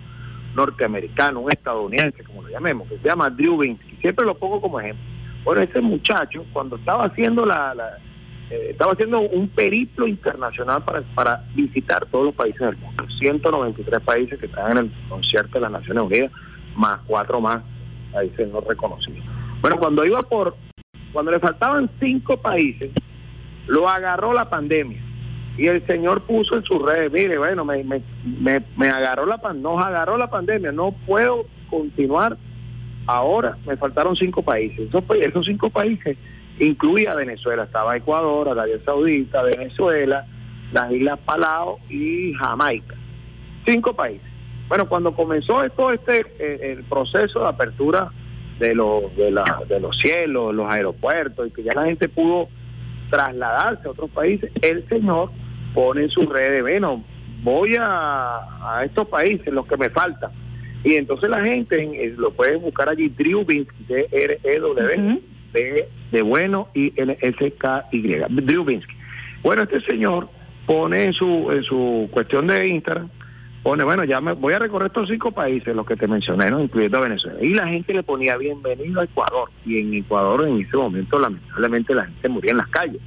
norteamericano, 0.56 1.40
un 1.40 1.52
estadounidense, 1.52 2.24
como 2.24 2.42
lo 2.42 2.48
llamemos, 2.48 2.88
que 2.88 2.98
se 2.98 3.04
llama 3.04 3.28
Drew 3.28 3.58
Binsky, 3.58 3.96
siempre 4.00 4.24
lo 4.24 4.34
pongo 4.36 4.60
como 4.60 4.80
ejemplo. 4.80 5.04
Bueno, 5.44 5.60
ese 5.60 5.80
muchacho, 5.82 6.46
cuando 6.52 6.76
estaba 6.76 7.04
haciendo 7.04 7.44
la 7.44 7.98
eh, 8.50 8.68
estaba 8.70 8.92
haciendo 8.92 9.20
un 9.20 9.48
periplo 9.48 10.06
internacional 10.06 10.82
para, 10.84 11.02
para 11.14 11.44
visitar 11.54 12.06
todos 12.06 12.26
los 12.26 12.34
países 12.34 12.60
del 12.60 12.76
mundo. 12.76 13.04
193 13.18 14.00
países 14.00 14.38
que 14.38 14.46
están 14.46 14.72
en 14.72 14.78
el 14.78 14.92
concierto 15.08 15.54
de 15.54 15.60
las 15.60 15.72
Naciones 15.72 16.02
Unidas, 16.02 16.32
más 16.74 17.00
cuatro 17.06 17.40
más 17.40 17.62
países 18.12 18.48
no 18.48 18.60
reconocidos. 18.60 19.24
Bueno, 19.60 19.78
cuando 19.78 20.04
iba 20.04 20.22
por, 20.22 20.56
cuando 21.14 21.30
le 21.30 21.38
faltaban 21.38 21.88
cinco 22.00 22.36
países, 22.36 22.90
lo 23.68 23.88
agarró 23.88 24.34
la 24.34 24.50
pandemia. 24.50 25.00
Y 25.56 25.68
el 25.68 25.86
señor 25.86 26.22
puso 26.22 26.56
en 26.56 26.64
sus 26.64 26.82
redes, 26.82 27.12
mire, 27.12 27.38
bueno, 27.38 27.64
me, 27.64 27.84
me, 27.84 28.02
me, 28.76 28.88
agarró 28.88 29.24
la 29.24 29.38
pandemia, 29.38 29.70
nos 29.70 29.82
agarró 29.82 30.18
la 30.18 30.28
pandemia, 30.28 30.72
no 30.72 30.90
puedo 31.06 31.46
continuar 31.70 32.36
ahora, 33.06 33.56
me 33.64 33.76
faltaron 33.76 34.16
cinco 34.16 34.42
países. 34.42 34.88
Esos, 34.88 35.04
esos 35.20 35.46
cinco 35.46 35.70
países 35.70 36.18
incluía 36.58 37.14
Venezuela, 37.14 37.62
estaba 37.62 37.96
Ecuador, 37.96 38.48
Arabia 38.48 38.80
Saudita, 38.84 39.42
Venezuela, 39.42 40.26
las 40.72 40.90
Islas 40.90 41.20
Palau 41.24 41.78
y 41.88 42.32
Jamaica. 42.34 42.96
Cinco 43.64 43.94
países. 43.94 44.26
Bueno, 44.68 44.88
cuando 44.88 45.14
comenzó 45.14 45.62
todo 45.70 45.92
este 45.92 46.26
eh, 46.40 46.72
el 46.72 46.84
proceso 46.84 47.40
de 47.40 47.48
apertura 47.48 48.10
de 48.58 48.74
los 48.74 49.14
de, 49.16 49.30
la, 49.30 49.62
de 49.68 49.80
los 49.80 49.96
cielos, 49.98 50.54
los 50.54 50.70
aeropuertos 50.70 51.48
y 51.48 51.50
que 51.50 51.62
ya 51.62 51.74
la 51.74 51.84
gente 51.84 52.08
pudo 52.08 52.48
trasladarse 53.10 53.86
a 53.86 53.90
otros 53.90 54.10
países, 54.10 54.50
el 54.62 54.86
señor 54.88 55.30
pone 55.74 56.02
en 56.02 56.10
sus 56.10 56.28
redes, 56.28 56.62
bueno, 56.62 57.04
voy 57.42 57.76
a, 57.78 58.76
a 58.76 58.84
estos 58.84 59.08
países, 59.08 59.52
los 59.52 59.66
que 59.66 59.76
me 59.76 59.90
faltan. 59.90 60.30
Y 60.84 60.94
entonces 60.94 61.30
la 61.30 61.40
gente 61.40 61.82
eh, 61.82 62.14
lo 62.16 62.30
puede 62.32 62.56
buscar 62.56 62.88
allí, 62.88 63.08
Drew 63.08 63.44
Binsky, 63.44 63.84
D-R-E-W, 63.88 65.20
de, 65.52 66.22
bueno 66.22 66.68
y 66.74 66.92
L-S-K-Y, 67.00 68.02
Drew 68.42 68.64
Bueno, 69.42 69.62
este 69.62 69.80
señor 69.82 70.28
pone 70.66 71.04
en 71.04 71.12
su, 71.12 71.50
en 71.50 71.62
su 71.62 72.08
cuestión 72.10 72.46
de 72.46 72.68
Instagram, 72.68 73.08
pone, 73.64 73.82
bueno, 73.82 74.04
ya 74.04 74.20
me 74.20 74.34
voy 74.34 74.52
a 74.52 74.60
recorrer 74.60 74.86
estos 74.86 75.08
cinco 75.08 75.32
países, 75.32 75.74
los 75.74 75.84
que 75.84 75.96
te 75.96 76.06
mencioné, 76.06 76.50
¿no? 76.50 76.60
incluyendo 76.60 77.00
Venezuela. 77.00 77.38
Y 77.42 77.54
la 77.54 77.66
gente 77.66 77.92
le 77.92 78.04
ponía 78.04 78.36
bienvenido 78.36 79.00
a 79.00 79.04
Ecuador. 79.04 79.50
Y 79.66 79.80
en 79.80 79.94
Ecuador 79.94 80.46
en 80.46 80.60
ese 80.60 80.76
momento, 80.76 81.18
lamentablemente, 81.18 81.94
la 81.94 82.04
gente 82.04 82.28
moría 82.28 82.52
en 82.52 82.58
las 82.58 82.68
calles. 82.68 83.00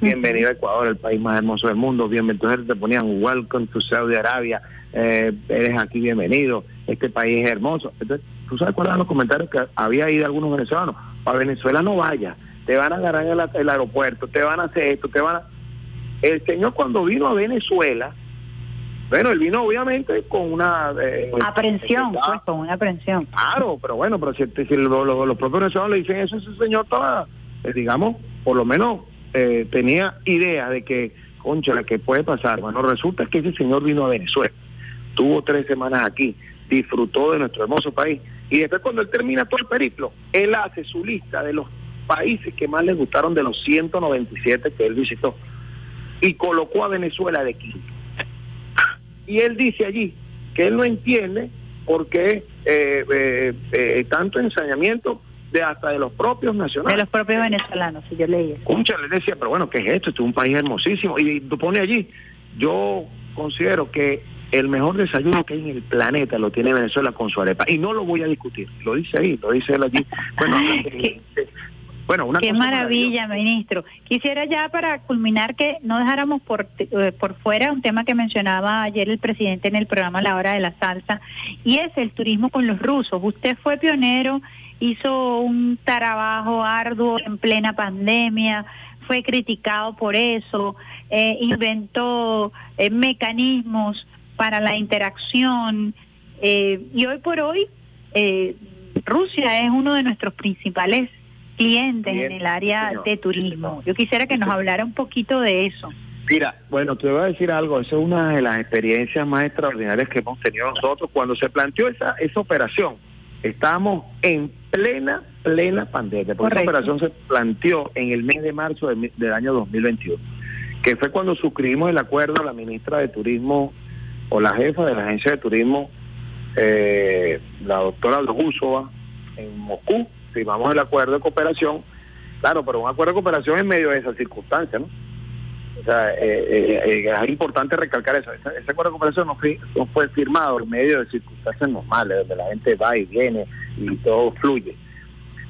Bienvenido 0.00 0.48
a 0.48 0.52
Ecuador, 0.52 0.86
el 0.86 0.96
país 0.96 1.20
más 1.20 1.36
hermoso 1.36 1.66
del 1.66 1.76
mundo. 1.76 2.08
Bienvenido. 2.08 2.46
Entonces 2.46 2.66
te 2.66 2.80
ponían 2.80 3.22
Welcome 3.22 3.66
to 3.66 3.80
Saudi 3.82 4.14
Arabia. 4.14 4.62
Eh, 4.94 5.32
eres 5.48 5.76
aquí 5.78 6.00
bienvenido. 6.00 6.64
Este 6.86 7.10
país 7.10 7.42
es 7.42 7.50
hermoso. 7.50 7.92
Entonces, 8.00 8.26
¿tú 8.48 8.56
sabes 8.56 8.74
cuáles 8.74 8.90
eran 8.90 9.00
los 9.00 9.08
comentarios 9.08 9.50
que 9.50 9.60
había 9.74 10.06
ahí 10.06 10.18
de 10.18 10.24
algunos 10.24 10.50
venezolanos? 10.50 10.96
a 11.24 11.32
Venezuela 11.32 11.82
no 11.82 11.96
vaya, 11.96 12.36
te 12.66 12.76
van 12.76 12.92
a 12.92 12.96
agarrar 12.96 13.26
en 13.26 13.60
el, 13.60 13.68
aeropuerto, 13.68 14.28
te 14.28 14.42
van 14.42 14.60
a 14.60 14.64
hacer 14.64 14.94
esto, 14.94 15.08
te 15.08 15.20
van 15.20 15.36
a... 15.36 15.42
El 16.22 16.44
señor 16.44 16.74
cuando 16.74 17.04
vino 17.04 17.26
a 17.26 17.34
Venezuela, 17.34 18.14
bueno, 19.14 19.30
él 19.30 19.38
vino 19.38 19.62
obviamente 19.62 20.24
con 20.24 20.52
una... 20.52 20.92
Eh, 21.00 21.30
aprensión, 21.46 22.14
pues, 22.14 22.42
con 22.44 22.58
una 22.58 22.72
aprensión. 22.72 23.26
Claro, 23.26 23.78
pero 23.80 23.94
bueno, 23.94 24.18
pero 24.18 24.34
si, 24.34 24.42
los 24.44 25.36
propios 25.36 25.52
venezolanos 25.52 25.90
le 25.92 25.98
dicen 25.98 26.16
eso, 26.16 26.36
ese 26.36 26.52
señor 26.56 26.82
estaba, 26.82 27.28
eh, 27.62 27.72
digamos, 27.72 28.16
por 28.42 28.56
lo 28.56 28.64
menos 28.64 29.02
eh, 29.32 29.68
tenía 29.70 30.16
idea 30.24 30.68
de 30.68 30.82
que, 30.82 31.14
concha, 31.38 31.84
¿qué 31.84 32.00
puede 32.00 32.24
pasar? 32.24 32.60
Bueno, 32.60 32.82
resulta 32.82 33.26
que 33.26 33.38
ese 33.38 33.52
señor 33.52 33.84
vino 33.84 34.04
a 34.04 34.08
Venezuela, 34.08 34.52
tuvo 35.14 35.42
tres 35.42 35.68
semanas 35.68 36.04
aquí, 36.04 36.34
disfrutó 36.68 37.34
de 37.34 37.38
nuestro 37.38 37.62
hermoso 37.62 37.92
país 37.92 38.20
y 38.50 38.58
después 38.58 38.82
cuando 38.82 39.00
él 39.00 39.10
termina 39.10 39.44
todo 39.44 39.58
el 39.60 39.66
periplo, 39.66 40.12
él 40.32 40.56
hace 40.56 40.82
su 40.82 41.04
lista 41.04 41.44
de 41.44 41.52
los 41.52 41.68
países 42.08 42.52
que 42.54 42.66
más 42.66 42.84
le 42.84 42.94
gustaron 42.94 43.32
de 43.32 43.44
los 43.44 43.62
197 43.62 44.72
que 44.72 44.86
él 44.86 44.94
visitó 44.94 45.36
y 46.20 46.34
colocó 46.34 46.82
a 46.82 46.88
Venezuela 46.88 47.44
de 47.44 47.54
quinto. 47.54 47.93
Y 49.26 49.38
él 49.38 49.56
dice 49.56 49.86
allí 49.86 50.14
que 50.54 50.66
él 50.66 50.76
no 50.76 50.84
entiende 50.84 51.50
por 51.84 52.08
qué 52.08 52.44
eh, 52.64 53.04
eh, 53.12 53.52
eh, 53.72 54.04
tanto 54.08 54.40
ensañamiento 54.40 55.20
de 55.52 55.62
hasta 55.62 55.90
de 55.90 55.98
los 55.98 56.12
propios 56.12 56.54
nacionales. 56.54 56.96
De 56.96 57.02
los 57.02 57.10
propios 57.10 57.42
venezolanos, 57.42 58.04
si 58.08 58.16
yo 58.16 58.26
leía. 58.26 58.56
Escucha, 58.56 58.96
le 58.98 59.08
decía, 59.08 59.36
pero 59.36 59.50
bueno, 59.50 59.70
¿qué 59.70 59.78
es 59.78 59.86
esto? 59.86 60.10
Esto 60.10 60.22
es 60.22 60.26
un 60.26 60.32
país 60.32 60.54
hermosísimo. 60.54 61.16
Y 61.18 61.40
tú 61.40 61.56
pone 61.58 61.80
allí, 61.80 62.08
yo 62.58 63.04
considero 63.34 63.90
que 63.90 64.22
el 64.50 64.68
mejor 64.68 64.96
desayuno 64.96 65.44
que 65.44 65.54
hay 65.54 65.70
en 65.70 65.76
el 65.76 65.82
planeta 65.82 66.38
lo 66.38 66.50
tiene 66.50 66.72
Venezuela 66.72 67.12
con 67.12 67.30
su 67.30 67.40
arepa. 67.40 67.64
Y 67.68 67.78
no 67.78 67.92
lo 67.92 68.04
voy 68.04 68.22
a 68.22 68.26
discutir, 68.26 68.68
lo 68.84 68.94
dice 68.94 69.18
ahí, 69.18 69.38
lo 69.42 69.52
dice 69.52 69.74
él 69.74 69.82
allí. 69.84 70.06
Bueno, 70.38 70.56
bueno 72.06 72.26
una 72.26 72.40
Qué 72.40 72.52
maravilla, 72.52 73.26
ministro. 73.26 73.84
Quisiera 74.04 74.44
ya 74.44 74.68
para 74.68 75.00
culminar 75.00 75.54
que 75.54 75.78
no 75.82 75.98
dejáramos 75.98 76.42
por, 76.42 76.68
eh, 76.78 77.12
por 77.12 77.34
fuera 77.36 77.72
un 77.72 77.82
tema 77.82 78.04
que 78.04 78.14
mencionaba 78.14 78.82
ayer 78.82 79.08
el 79.08 79.18
presidente 79.18 79.68
en 79.68 79.76
el 79.76 79.86
programa 79.86 80.22
La 80.22 80.36
Hora 80.36 80.52
de 80.52 80.60
la 80.60 80.74
Salsa, 80.78 81.20
y 81.64 81.78
es 81.78 81.92
el 81.96 82.10
turismo 82.10 82.50
con 82.50 82.66
los 82.66 82.78
rusos. 82.78 83.20
Usted 83.22 83.56
fue 83.62 83.78
pionero, 83.78 84.40
hizo 84.80 85.38
un 85.40 85.78
trabajo 85.84 86.62
arduo 86.62 87.18
en 87.24 87.38
plena 87.38 87.72
pandemia, 87.74 88.66
fue 89.06 89.22
criticado 89.22 89.96
por 89.96 90.16
eso, 90.16 90.76
eh, 91.10 91.36
inventó 91.40 92.52
eh, 92.76 92.90
mecanismos 92.90 94.06
para 94.36 94.60
la 94.60 94.76
interacción 94.76 95.94
eh, 96.42 96.80
y 96.92 97.06
hoy 97.06 97.18
por 97.18 97.40
hoy 97.40 97.68
Rusia 99.04 99.60
es 99.60 99.70
uno 99.70 99.94
de 99.94 100.02
nuestros 100.02 100.34
principales 100.34 101.10
clientes 101.56 102.12
en 102.12 102.32
el 102.32 102.46
área 102.46 102.92
de 103.04 103.16
turismo. 103.16 103.82
Yo 103.86 103.94
quisiera 103.94 104.26
que 104.26 104.36
nos 104.36 104.48
hablara 104.48 104.84
un 104.84 104.92
poquito 104.92 105.40
de 105.40 105.66
eso. 105.66 105.88
Mira, 106.28 106.56
bueno, 106.70 106.96
te 106.96 107.10
voy 107.10 107.20
a 107.20 107.24
decir 107.26 107.50
algo, 107.50 107.80
esa 107.80 107.96
es 107.96 108.02
una 108.02 108.30
de 108.30 108.42
las 108.42 108.58
experiencias 108.58 109.26
más 109.26 109.44
extraordinarias 109.44 110.08
que 110.08 110.20
hemos 110.20 110.40
tenido 110.40 110.70
nosotros. 110.70 111.10
Cuando 111.12 111.36
se 111.36 111.50
planteó 111.50 111.88
esa, 111.88 112.14
esa 112.18 112.40
operación, 112.40 112.96
estábamos 113.42 114.04
en 114.22 114.50
plena, 114.70 115.22
plena 115.42 115.84
pandemia, 115.90 116.34
porque 116.34 116.56
esa 116.56 116.64
operación 116.64 116.98
se 116.98 117.10
planteó 117.10 117.90
en 117.94 118.12
el 118.12 118.22
mes 118.22 118.42
de 118.42 118.52
marzo 118.52 118.88
del, 118.88 119.32
año 119.32 119.52
2021, 119.52 120.22
que 120.82 120.96
fue 120.96 121.10
cuando 121.10 121.34
suscribimos 121.34 121.90
el 121.90 121.98
acuerdo 121.98 122.40
a 122.40 122.44
la 122.44 122.54
ministra 122.54 122.98
de 122.98 123.08
Turismo 123.08 123.72
o 124.30 124.40
la 124.40 124.54
jefa 124.54 124.86
de 124.86 124.94
la 124.94 125.04
agencia 125.04 125.32
de 125.32 125.38
turismo, 125.38 125.90
eh, 126.56 127.40
la 127.64 127.76
doctora 127.76 128.22
Lujusova, 128.22 128.90
en 129.36 129.58
Moscú, 129.58 130.08
firmamos 130.34 130.70
el 130.72 130.78
acuerdo 130.78 131.14
de 131.14 131.20
cooperación, 131.20 131.82
claro, 132.40 132.62
pero 132.64 132.80
un 132.80 132.90
acuerdo 132.90 133.12
de 133.12 133.22
cooperación 133.22 133.58
en 133.58 133.66
medio 133.66 133.90
de 133.90 134.00
esas 134.00 134.16
circunstancias, 134.16 134.82
¿no? 134.82 134.88
O 135.80 135.84
sea, 135.84 136.12
eh, 136.14 136.46
eh, 136.48 137.04
eh, 137.06 137.14
es 137.22 137.28
importante 137.28 137.76
recalcar 137.76 138.16
eso. 138.16 138.32
Ese, 138.32 138.48
acuerdo 138.70 138.90
de 138.90 138.98
cooperación 138.98 139.26
no 139.26 139.34
fue, 139.36 139.58
no 139.74 139.86
fue 139.86 140.08
firmado 140.10 140.60
en 140.60 140.68
medio 140.68 141.00
de 141.00 141.10
circunstancias 141.10 141.68
normales, 141.70 142.18
donde 142.18 142.36
la 142.36 142.46
gente 142.48 142.74
va 142.76 142.96
y 142.96 143.04
viene 143.06 143.46
y 143.76 143.96
todo 143.96 144.32
fluye. 144.32 144.76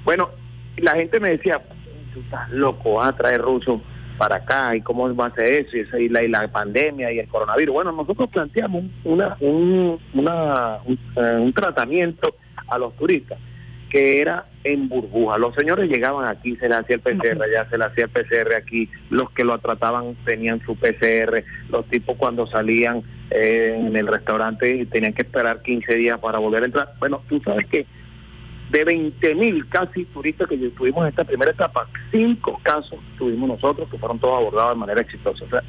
Bueno, 0.05 0.31
la 0.77 0.93
gente 0.93 1.21
me 1.21 1.31
decía, 1.31 1.61
tú 2.13 2.21
estás 2.21 2.51
loco, 2.51 3.03
a 3.03 3.15
traer 3.15 3.43
rusos 3.43 3.81
para 4.19 4.37
acá 4.37 4.75
y 4.77 4.81
cómo 4.81 5.15
va 5.15 5.27
a 5.27 5.35
ser 5.35 5.67
eso 5.67 5.99
y, 5.99 6.09
la, 6.09 6.23
y 6.23 6.29
la 6.29 6.49
pandemia 6.49 7.13
y 7.13 7.19
el 7.19 7.29
coronavirus. 7.29 7.75
Bueno, 7.75 7.93
nosotros 7.93 8.29
planteamos 8.31 8.85
una, 9.05 9.37
un, 9.41 9.99
una, 10.15 10.79
un 10.87 11.53
tratamiento 11.53 12.35
a 12.69 12.79
los 12.79 12.95
turistas 12.97 13.39
que 13.95 14.21
era 14.21 14.47
en 14.65 14.89
burbuja. 14.89 15.39
Los 15.39 15.55
señores 15.55 15.89
llegaban 15.89 16.27
aquí, 16.27 16.57
se 16.57 16.69
les 16.69 16.79
hacía 16.79 16.97
el 16.97 17.01
PCR, 17.01 17.45
ya 17.53 17.65
se 17.71 17.79
les 17.79 17.87
hacía 17.87 18.07
el 18.07 18.11
PCR 18.11 18.57
aquí, 18.57 18.91
los 19.09 19.31
que 19.31 19.45
lo 19.45 19.57
trataban 19.61 20.17
tenían 20.25 20.61
su 20.67 20.75
PCR, 20.75 21.45
los 21.69 21.87
tipos 21.87 22.17
cuando 22.17 22.45
salían 22.49 23.05
eh, 23.31 23.73
en 23.79 23.95
el 23.95 24.09
restaurante 24.09 24.85
tenían 24.87 25.13
que 25.13 25.23
esperar 25.23 25.63
15 25.63 25.95
días 25.95 26.19
para 26.19 26.41
volver 26.41 26.65
a 26.65 26.67
entrar. 26.67 26.95
Bueno, 26.99 27.23
tú 27.29 27.41
sabes 27.45 27.67
que 27.67 27.87
de 28.73 28.85
20 28.85 29.33
mil 29.37 29.69
casi 29.69 30.07
turistas 30.07 30.49
que 30.49 30.57
tuvimos 30.57 31.05
en 31.05 31.11
esta 31.11 31.23
primera 31.23 31.53
etapa, 31.53 31.89
cinco 32.11 32.59
casos 32.65 32.99
tuvimos 33.17 33.49
nosotros 33.49 33.89
que 33.89 33.99
fueron 33.99 34.19
todos 34.19 34.41
abordados 34.41 34.75
de 34.75 34.81
manera 34.81 35.03
exitosa. 35.03 35.45
O 35.45 35.49
sea, 35.51 35.63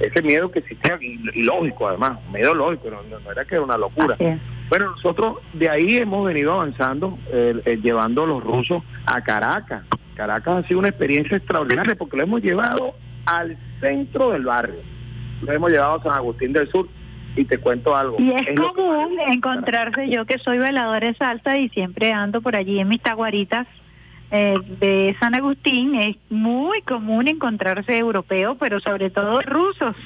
ese 0.00 0.22
miedo 0.22 0.50
que 0.50 0.58
existía, 0.58 0.98
y, 1.00 1.44
lógico 1.44 1.86
además, 1.86 2.18
miedo 2.32 2.52
lógico, 2.52 2.90
no, 2.90 3.30
era 3.30 3.44
que 3.44 3.54
era 3.54 3.62
una 3.62 3.78
locura. 3.78 4.16
Bueno, 4.70 4.92
nosotros 4.92 5.38
de 5.52 5.68
ahí 5.68 5.96
hemos 5.96 6.24
venido 6.24 6.54
avanzando, 6.54 7.18
llevando 7.82 8.22
a 8.22 8.26
los 8.26 8.42
rusos 8.42 8.82
a 9.04 9.20
Caracas. 9.20 9.82
Caracas 10.14 10.64
ha 10.64 10.68
sido 10.68 10.78
una 10.78 10.88
experiencia 10.88 11.36
extraordinaria 11.36 11.96
porque 11.96 12.16
lo 12.16 12.22
hemos 12.22 12.40
llevado 12.40 12.94
al 13.26 13.58
centro 13.80 14.30
del 14.30 14.44
barrio. 14.44 14.80
Lo 15.42 15.52
hemos 15.52 15.70
llevado 15.70 15.96
a 15.96 16.02
San 16.02 16.12
Agustín 16.12 16.52
del 16.52 16.70
Sur 16.70 16.88
y 17.36 17.44
te 17.44 17.58
cuento 17.58 17.96
algo. 17.96 18.16
Y 18.18 18.32
es, 18.32 18.60
común 18.60 19.18
encontrarse 19.28 20.08
yo 20.08 20.24
que 20.26 20.38
soy 20.38 20.58
velador 20.58 21.00
de 21.00 21.14
salsa 21.14 21.56
y 21.56 21.68
siempre 21.70 22.12
ando 22.12 22.40
por 22.40 22.56
allí 22.56 22.80
en 22.80 22.88
mis 22.88 23.00
taguaritas 23.00 23.66
eh, 24.30 24.54
de 24.80 25.16
San 25.18 25.34
Agustín. 25.34 25.94
Es 25.94 26.16
muy 26.28 26.82
común 26.82 27.28
encontrarse 27.28 27.96
europeos, 27.96 28.56
pero 28.60 28.80
sobre 28.80 29.10
todo 29.10 29.40
rusos. 29.42 29.96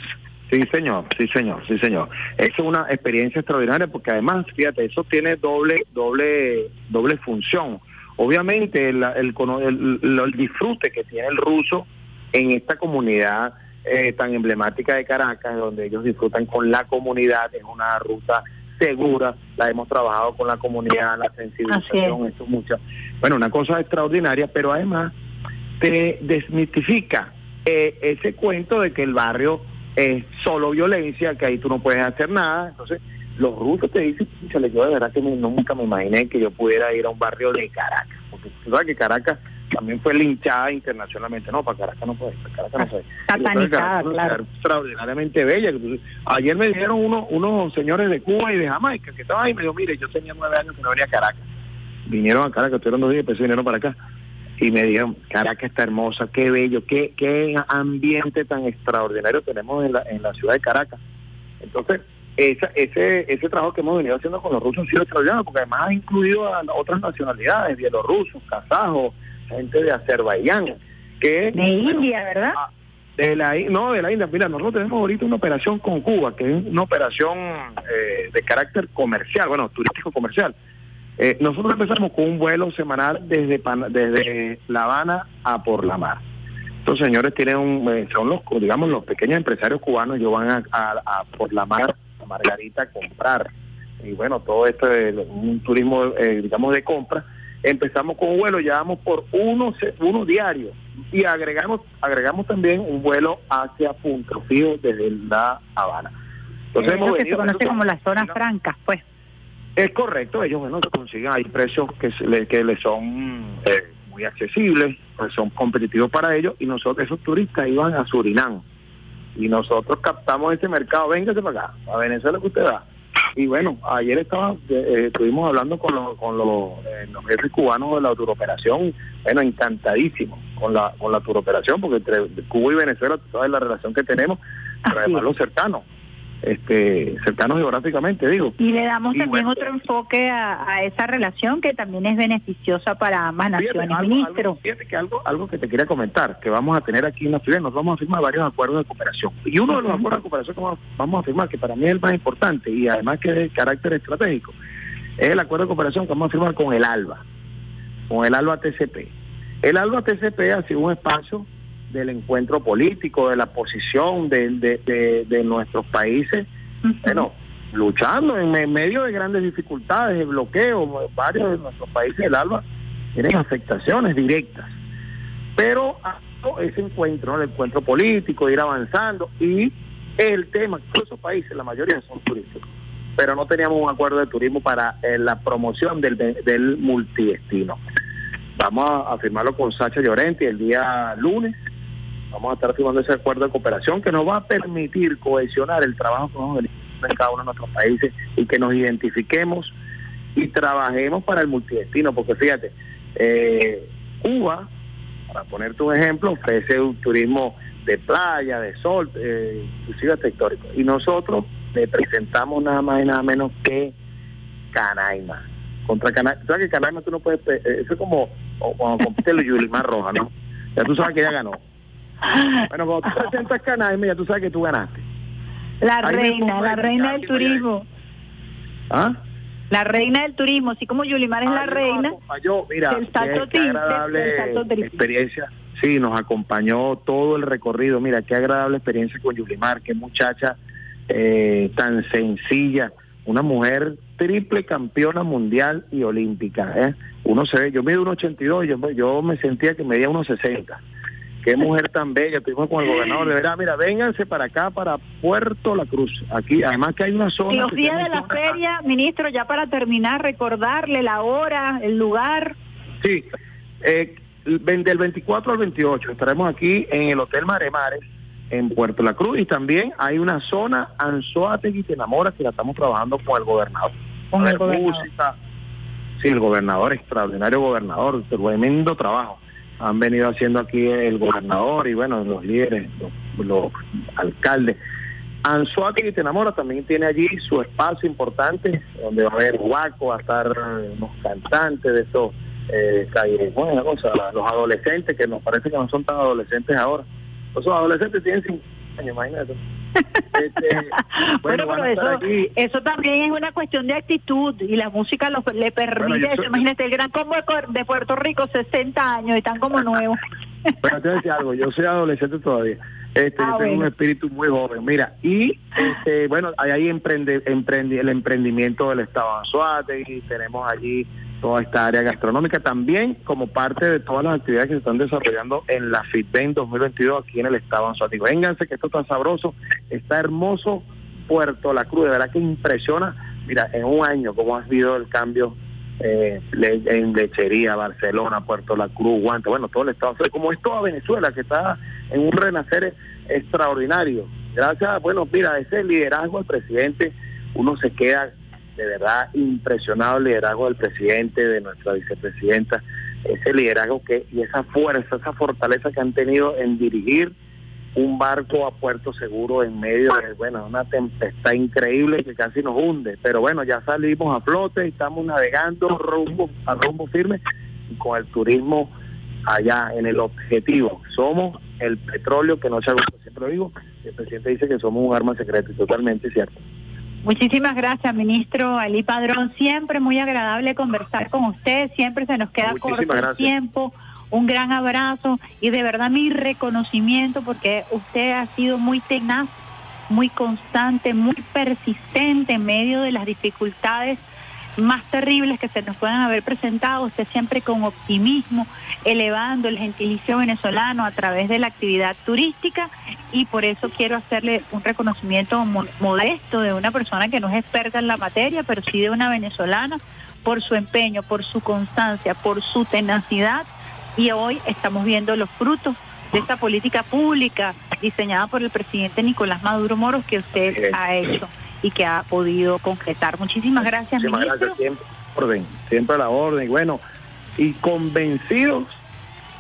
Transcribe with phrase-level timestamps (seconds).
[0.51, 2.09] Sí, señor, sí, señor, sí, señor.
[2.37, 7.81] Es una experiencia extraordinaria porque además, fíjate, eso tiene doble, doble, doble función.
[8.17, 11.87] Obviamente, el, el, disfrute que tiene el ruso
[12.33, 13.55] en esta comunidad
[13.85, 18.43] eh, tan emblemática de Caracas, donde ellos disfrutan con la comunidad, es una ruta
[18.79, 22.77] segura, la hemos trabajado con la comunidad, la sensibilización, esto mucho.
[23.21, 25.13] Bueno, una cosa extraordinaria, pero además
[25.81, 27.33] te desmitifica
[27.65, 29.61] eh, ese cuento de que el barrio
[29.97, 32.71] es solo violencia, que ahí tú no puedes hacer nada.
[32.71, 33.01] Entonces,
[33.39, 37.07] los rusos te dicen, yo de verdad que nunca me imaginé que yo pudiera ir
[37.07, 39.39] a un barrio de Caracas, porque tú sabes que Caracas
[39.73, 41.51] también fue linchada internacionalmente.
[41.51, 43.05] No, para Caracas no puede, para Caracas no puede.
[43.27, 44.45] Satanizada, claro.
[44.55, 45.73] Extraordinariamente bella.
[46.27, 49.55] Ayer me dijeron unos, unos señores de Cuba y de Jamaica que estaban ahí y
[49.55, 51.43] me dijo, mire, yo tenía nueve años que no venía a Caracas.
[52.07, 53.97] Vinieron a Caracas, estuvieron dos días y después vinieron para acá
[54.65, 59.93] y me dijeron, Caracas está hermosa, qué bello, qué, qué ambiente tan extraordinario tenemos en
[59.93, 60.99] la, en la ciudad de Caracas.
[61.61, 62.01] Entonces,
[62.39, 65.61] esa, ese, ese trabajo que hemos venido haciendo con los rusos ha sido extraordinario, porque
[65.61, 69.13] además ha incluido a otras nacionalidades, bielorrusos, kazajos,
[69.49, 70.77] gente de Azerbaiyán.
[71.21, 72.55] Que, de India, ¿verdad?
[72.57, 72.71] Ah,
[73.19, 74.27] de la, no, de la India.
[74.33, 78.89] Mira, nosotros tenemos ahorita una operación con Cuba, que es una operación eh, de carácter
[78.95, 80.55] comercial, bueno, turístico comercial
[81.19, 86.19] eh, nosotros empezamos con un vuelo semanal desde desde La Habana a Por la Mar.
[86.81, 91.25] Estos señores tienen un, eh, son los, digamos, los pequeños empresarios cubanos, ellos van a,
[91.37, 93.51] Por la Mar, a Margarita, a comprar.
[94.03, 97.25] Y bueno, todo esto es un turismo, eh, digamos, de compra.
[97.63, 100.73] Empezamos con un vuelo, llevamos por uno, uno diario
[101.11, 106.13] y agregamos agregamos también un vuelo hacia Punto Fijo desde La Habana.
[106.67, 109.01] Entonces, hemos que se conoce como las zonas francas, pues.
[109.77, 114.97] Es correcto, ellos bueno consiguen, hay precios que le, que le son eh, muy accesibles,
[115.17, 118.63] pues son competitivos para ellos y nosotros, esos turistas iban a Surinam
[119.37, 122.85] y nosotros captamos ese mercado, véngase para acá, a Venezuela que usted va.
[123.35, 126.71] Y bueno, ayer estaba, eh, eh, estuvimos hablando con, los, con los,
[127.11, 132.45] los jefes cubanos de la turoperación, bueno, encantadísimos con la, con la turoperación, porque entre
[132.47, 134.39] Cuba y Venezuela, tú sabes la relación que tenemos,
[134.85, 135.83] pero además los cercanos
[136.43, 138.53] este, cercanos geográficamente, digo.
[138.59, 143.51] Y le damos también otro enfoque a, esa relación que también es beneficiosa para ambas
[143.51, 144.59] naciones, ministro.
[144.63, 147.39] fíjate que algo, algo que te quería comentar, que vamos a tener aquí en la
[147.41, 149.33] ciudad, nos vamos a firmar varios acuerdos de cooperación.
[149.45, 151.93] Y uno de los acuerdos de cooperación que vamos a firmar, que para mí es
[151.93, 154.53] el más importante y además que es de carácter estratégico,
[155.17, 157.23] es el acuerdo de cooperación que vamos a firmar con el ALBA,
[158.09, 159.09] con el ALBA TCP.
[159.63, 161.47] El ALBA TCP ha sido un espacio
[161.95, 166.47] del encuentro político, de la posición de, de, nuestros países,
[167.03, 167.33] bueno,
[167.73, 172.63] luchando en medio de grandes dificultades, de bloqueo, varios de nuestros países del ALBA
[173.15, 174.67] tienen afectaciones directas.
[175.57, 175.97] Pero
[176.39, 179.73] hizo ese encuentro, el encuentro político, ir avanzando y
[180.19, 182.69] el tema, todos esos países, la mayoría son turísticos,
[183.17, 187.79] pero no teníamos un acuerdo de turismo para eh, la promoción del, del multidestino.
[188.57, 191.55] Vamos a, firmarlo con Sacha Llorenti el día lunes.
[192.35, 195.97] Vamos a estar firmando ese acuerdo de cooperación que nos va a permitir cohesionar el
[195.97, 199.73] trabajo en cada uno de nuestros países y que nos identifiquemos
[200.35, 202.73] y trabajemos para el multidestino, porque fíjate,
[203.15, 203.89] eh,
[204.21, 204.69] Cuba,
[205.29, 210.67] para ponerte un ejemplo, ofrece un turismo de playa, de sol, eh, inclusive hasta histórico.
[210.75, 213.93] Y nosotros le presentamos nada más y nada menos que
[214.73, 215.41] Canaima.
[215.87, 219.45] Contra Canaima, sabes que Canaima tú no puedes, eh, eso es como cuando compite el
[219.45, 220.33] Yulimar Roja, ¿no?
[220.75, 221.53] Ya tú sabes que ella ganó.
[222.69, 225.01] Bueno, cuando tú presentas Canaima, ya tú sabes que tú ganaste.
[225.81, 227.87] La reina, la reina del turismo.
[228.91, 229.15] ¿Ah?
[229.71, 232.13] La reina del turismo, así como Yulimar es la reina.
[232.43, 232.97] Yo, mira,
[233.51, 234.37] qué, agradable
[234.79, 235.51] experiencia.
[235.83, 238.01] Sí, nos acompañó todo el recorrido.
[238.01, 240.57] Mira, qué agradable experiencia con Yulimar, qué muchacha
[241.09, 242.93] eh, tan sencilla,
[243.25, 246.73] una mujer triple campeona mundial y olímpica.
[246.77, 246.95] ¿eh?
[247.25, 250.77] Uno se ve, yo mido 1,82 y yo, yo me sentía que medía 1,60
[251.45, 254.97] qué mujer tan bella, estuvimos con el gobernador, de verdad, mira, vénganse para acá, para
[255.21, 257.63] Puerto La Cruz, aquí, además que hay una zona...
[257.63, 262.57] Los días de la feria, ministro, ya para terminar, recordarle la hora, el lugar.
[263.03, 263.25] Sí,
[263.83, 268.01] eh, del 24 al 28 estaremos aquí en el Hotel Maremares,
[268.51, 272.75] en Puerto La Cruz, y también hay una zona Anzoátegui te enamora que la estamos
[272.75, 273.93] trabajando con el gobernador.
[274.31, 274.95] Con el gobernador.
[276.23, 279.39] sí, el gobernador, extraordinario gobernador, tremendo trabajo
[279.79, 282.89] han venido haciendo aquí el gobernador y bueno, los líderes,
[283.39, 283.73] los,
[284.17, 284.77] alcaldes.
[285.43, 290.07] Anzuati y Te Enamora también tiene allí su espacio importante, donde va a haber guaco,
[290.07, 290.51] va a estar
[290.97, 292.33] unos cantantes de estos
[292.69, 297.05] eh, bueno, cosa, los adolescentes, que nos parece que no son tan adolescentes ahora.
[297.55, 299.57] Los adolescentes tienen 50 años, imagínate.
[300.35, 300.69] Este,
[301.43, 302.19] bueno, pero eso,
[302.57, 306.43] eso también es una cuestión de actitud y la música lo, le permite eso.
[306.43, 307.37] Imagínate, el Gran Combo
[307.69, 310.19] de Puerto Rico, 60 años, y están como nuevos.
[310.81, 312.79] Bueno, te voy a decir algo, yo soy adolescente todavía.
[313.15, 314.85] Este, yo ah, tengo un espíritu muy joven.
[314.85, 319.43] Mira, y este, bueno, hay ahí emprende, emprende, el emprendimiento del Estado
[320.07, 321.07] y tenemos allí
[321.45, 325.63] toda esta área gastronómica, también como parte de todas las actividades que se están desarrollando
[325.69, 328.25] en la FITBEN 2022 aquí en el Estado Anzuátegui.
[328.25, 329.55] Vénganse que esto está sabroso,
[329.91, 330.83] está hermoso
[331.29, 335.07] Puerto La Cruz, de verdad que impresiona, mira, en un año cómo ha habido el
[335.11, 335.55] cambio
[336.01, 336.41] eh,
[336.87, 341.31] en lechería, Barcelona, Puerto La Cruz, Guante, bueno, todo el Estado, como es toda Venezuela
[341.31, 341.79] que está
[342.11, 342.95] en un renacer
[343.29, 344.27] extraordinario.
[344.55, 347.13] Gracias, bueno, mira, ese liderazgo del presidente,
[347.55, 348.33] uno se queda
[348.77, 352.83] de verdad impresionado el liderazgo del presidente, de nuestra vicepresidenta,
[353.25, 357.33] ese liderazgo que y esa fuerza, esa fortaleza que han tenido en dirigir
[357.95, 362.75] un barco a puerto seguro en medio de bueno una tempestad increíble que casi nos
[362.77, 367.41] hunde, pero bueno ya salimos a flote, estamos navegando rumbo a rumbo firme
[367.91, 368.91] y con el turismo
[369.47, 371.03] allá en el objetivo.
[371.15, 373.73] Somos el petróleo que no se agota, siempre digo,
[374.05, 376.59] el presidente dice que somos un arma secreta y totalmente cierto.
[377.25, 379.53] Muchísimas gracias, ministro Ali Padrón.
[379.57, 381.91] Siempre muy agradable conversar con usted.
[381.97, 383.95] Siempre se nos queda corto el tiempo.
[384.31, 389.49] Un gran abrazo y de verdad mi reconocimiento porque usted ha sido muy tenaz,
[390.11, 394.19] muy constante, muy persistente en medio de las dificultades
[394.77, 398.67] más terribles que se nos puedan haber presentado, usted siempre con optimismo,
[399.05, 402.91] elevando el gentilicio venezolano a través de la actividad turística
[403.33, 405.65] y por eso quiero hacerle un reconocimiento
[406.01, 409.29] modesto de una persona que no es experta en la materia, pero sí de una
[409.29, 409.99] venezolana
[410.43, 413.65] por su empeño, por su constancia, por su tenacidad
[414.17, 415.97] y hoy estamos viendo los frutos
[416.33, 421.49] de esta política pública diseñada por el presidente Nicolás Maduro Moros que usted ha hecho
[421.85, 423.39] y que ha podido concretar.
[423.39, 426.67] Muchísimas gracias, Muchísimas Gracias, siempre, orden, siempre a la orden.
[426.71, 426.99] Bueno,
[427.59, 428.85] y convencidos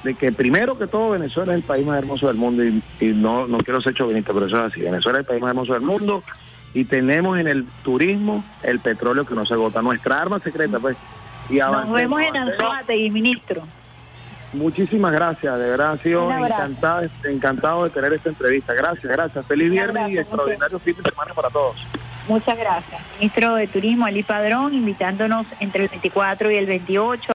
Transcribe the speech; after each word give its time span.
de 0.05 0.15
que 0.15 0.33
primero 0.33 0.79
que 0.79 0.87
todo 0.87 1.11
Venezuela 1.11 1.53
es 1.53 1.59
el 1.59 1.65
país 1.65 1.87
más 1.87 1.99
hermoso 1.99 2.29
del 2.29 2.37
mundo 2.37 2.65
y, 2.65 2.83
no, 3.13 3.47
no 3.47 3.59
quiero 3.59 3.83
ser 3.83 3.93
chauvinista, 3.93 4.33
pero 4.33 4.47
eso 4.47 4.59
es 4.59 4.73
así. 4.73 4.81
Venezuela 4.81 5.19
es 5.19 5.25
el 5.25 5.27
país 5.27 5.43
más 5.43 5.51
hermoso 5.51 5.75
del 5.75 5.83
mundo 5.83 6.23
y 6.73 6.87
tenemos 6.87 7.39
en 7.39 7.47
el 7.47 7.67
turismo 7.83 8.43
el 8.63 8.81
petróleo 8.81 9.27
que 9.27 9.35
no 9.35 9.45
se 9.45 9.53
agota. 9.53 9.83
Nuestra 9.83 10.23
arma 10.23 10.39
secreta, 10.39 10.81
pues. 10.81 10.97
Y 11.51 11.59
Nos 11.59 11.93
vemos 11.93 12.23
en 12.23 12.97
y 12.97 13.11
ministro. 13.11 13.65
Muchísimas 14.55 15.13
gracias, 15.13 15.59
de 15.59 15.69
verdad 15.69 15.92
ha 15.92 15.98
sido 15.98 16.31
encantado, 16.31 17.03
encantado 17.25 17.85
de 17.85 17.90
tener 17.90 18.15
esta 18.15 18.31
entrevista. 18.31 18.73
Gracias, 18.73 19.13
gracias. 19.13 19.44
Feliz 19.44 19.71
viernes 19.71 20.09
y 20.11 20.19
extraordinario 20.19 20.79
fin 20.79 20.96
de 20.96 21.11
semana 21.11 21.35
para 21.35 21.51
todos. 21.51 21.77
Muchas 22.29 22.56
gracias. 22.58 23.00
Ministro 23.18 23.54
de 23.54 23.66
Turismo, 23.66 24.06
Ali 24.06 24.22
Padrón, 24.22 24.75
invitándonos 24.75 25.46
entre 25.60 25.85
el 25.85 25.88
24 25.88 26.50
y 26.50 26.56
el 26.56 26.66
28 26.66 27.33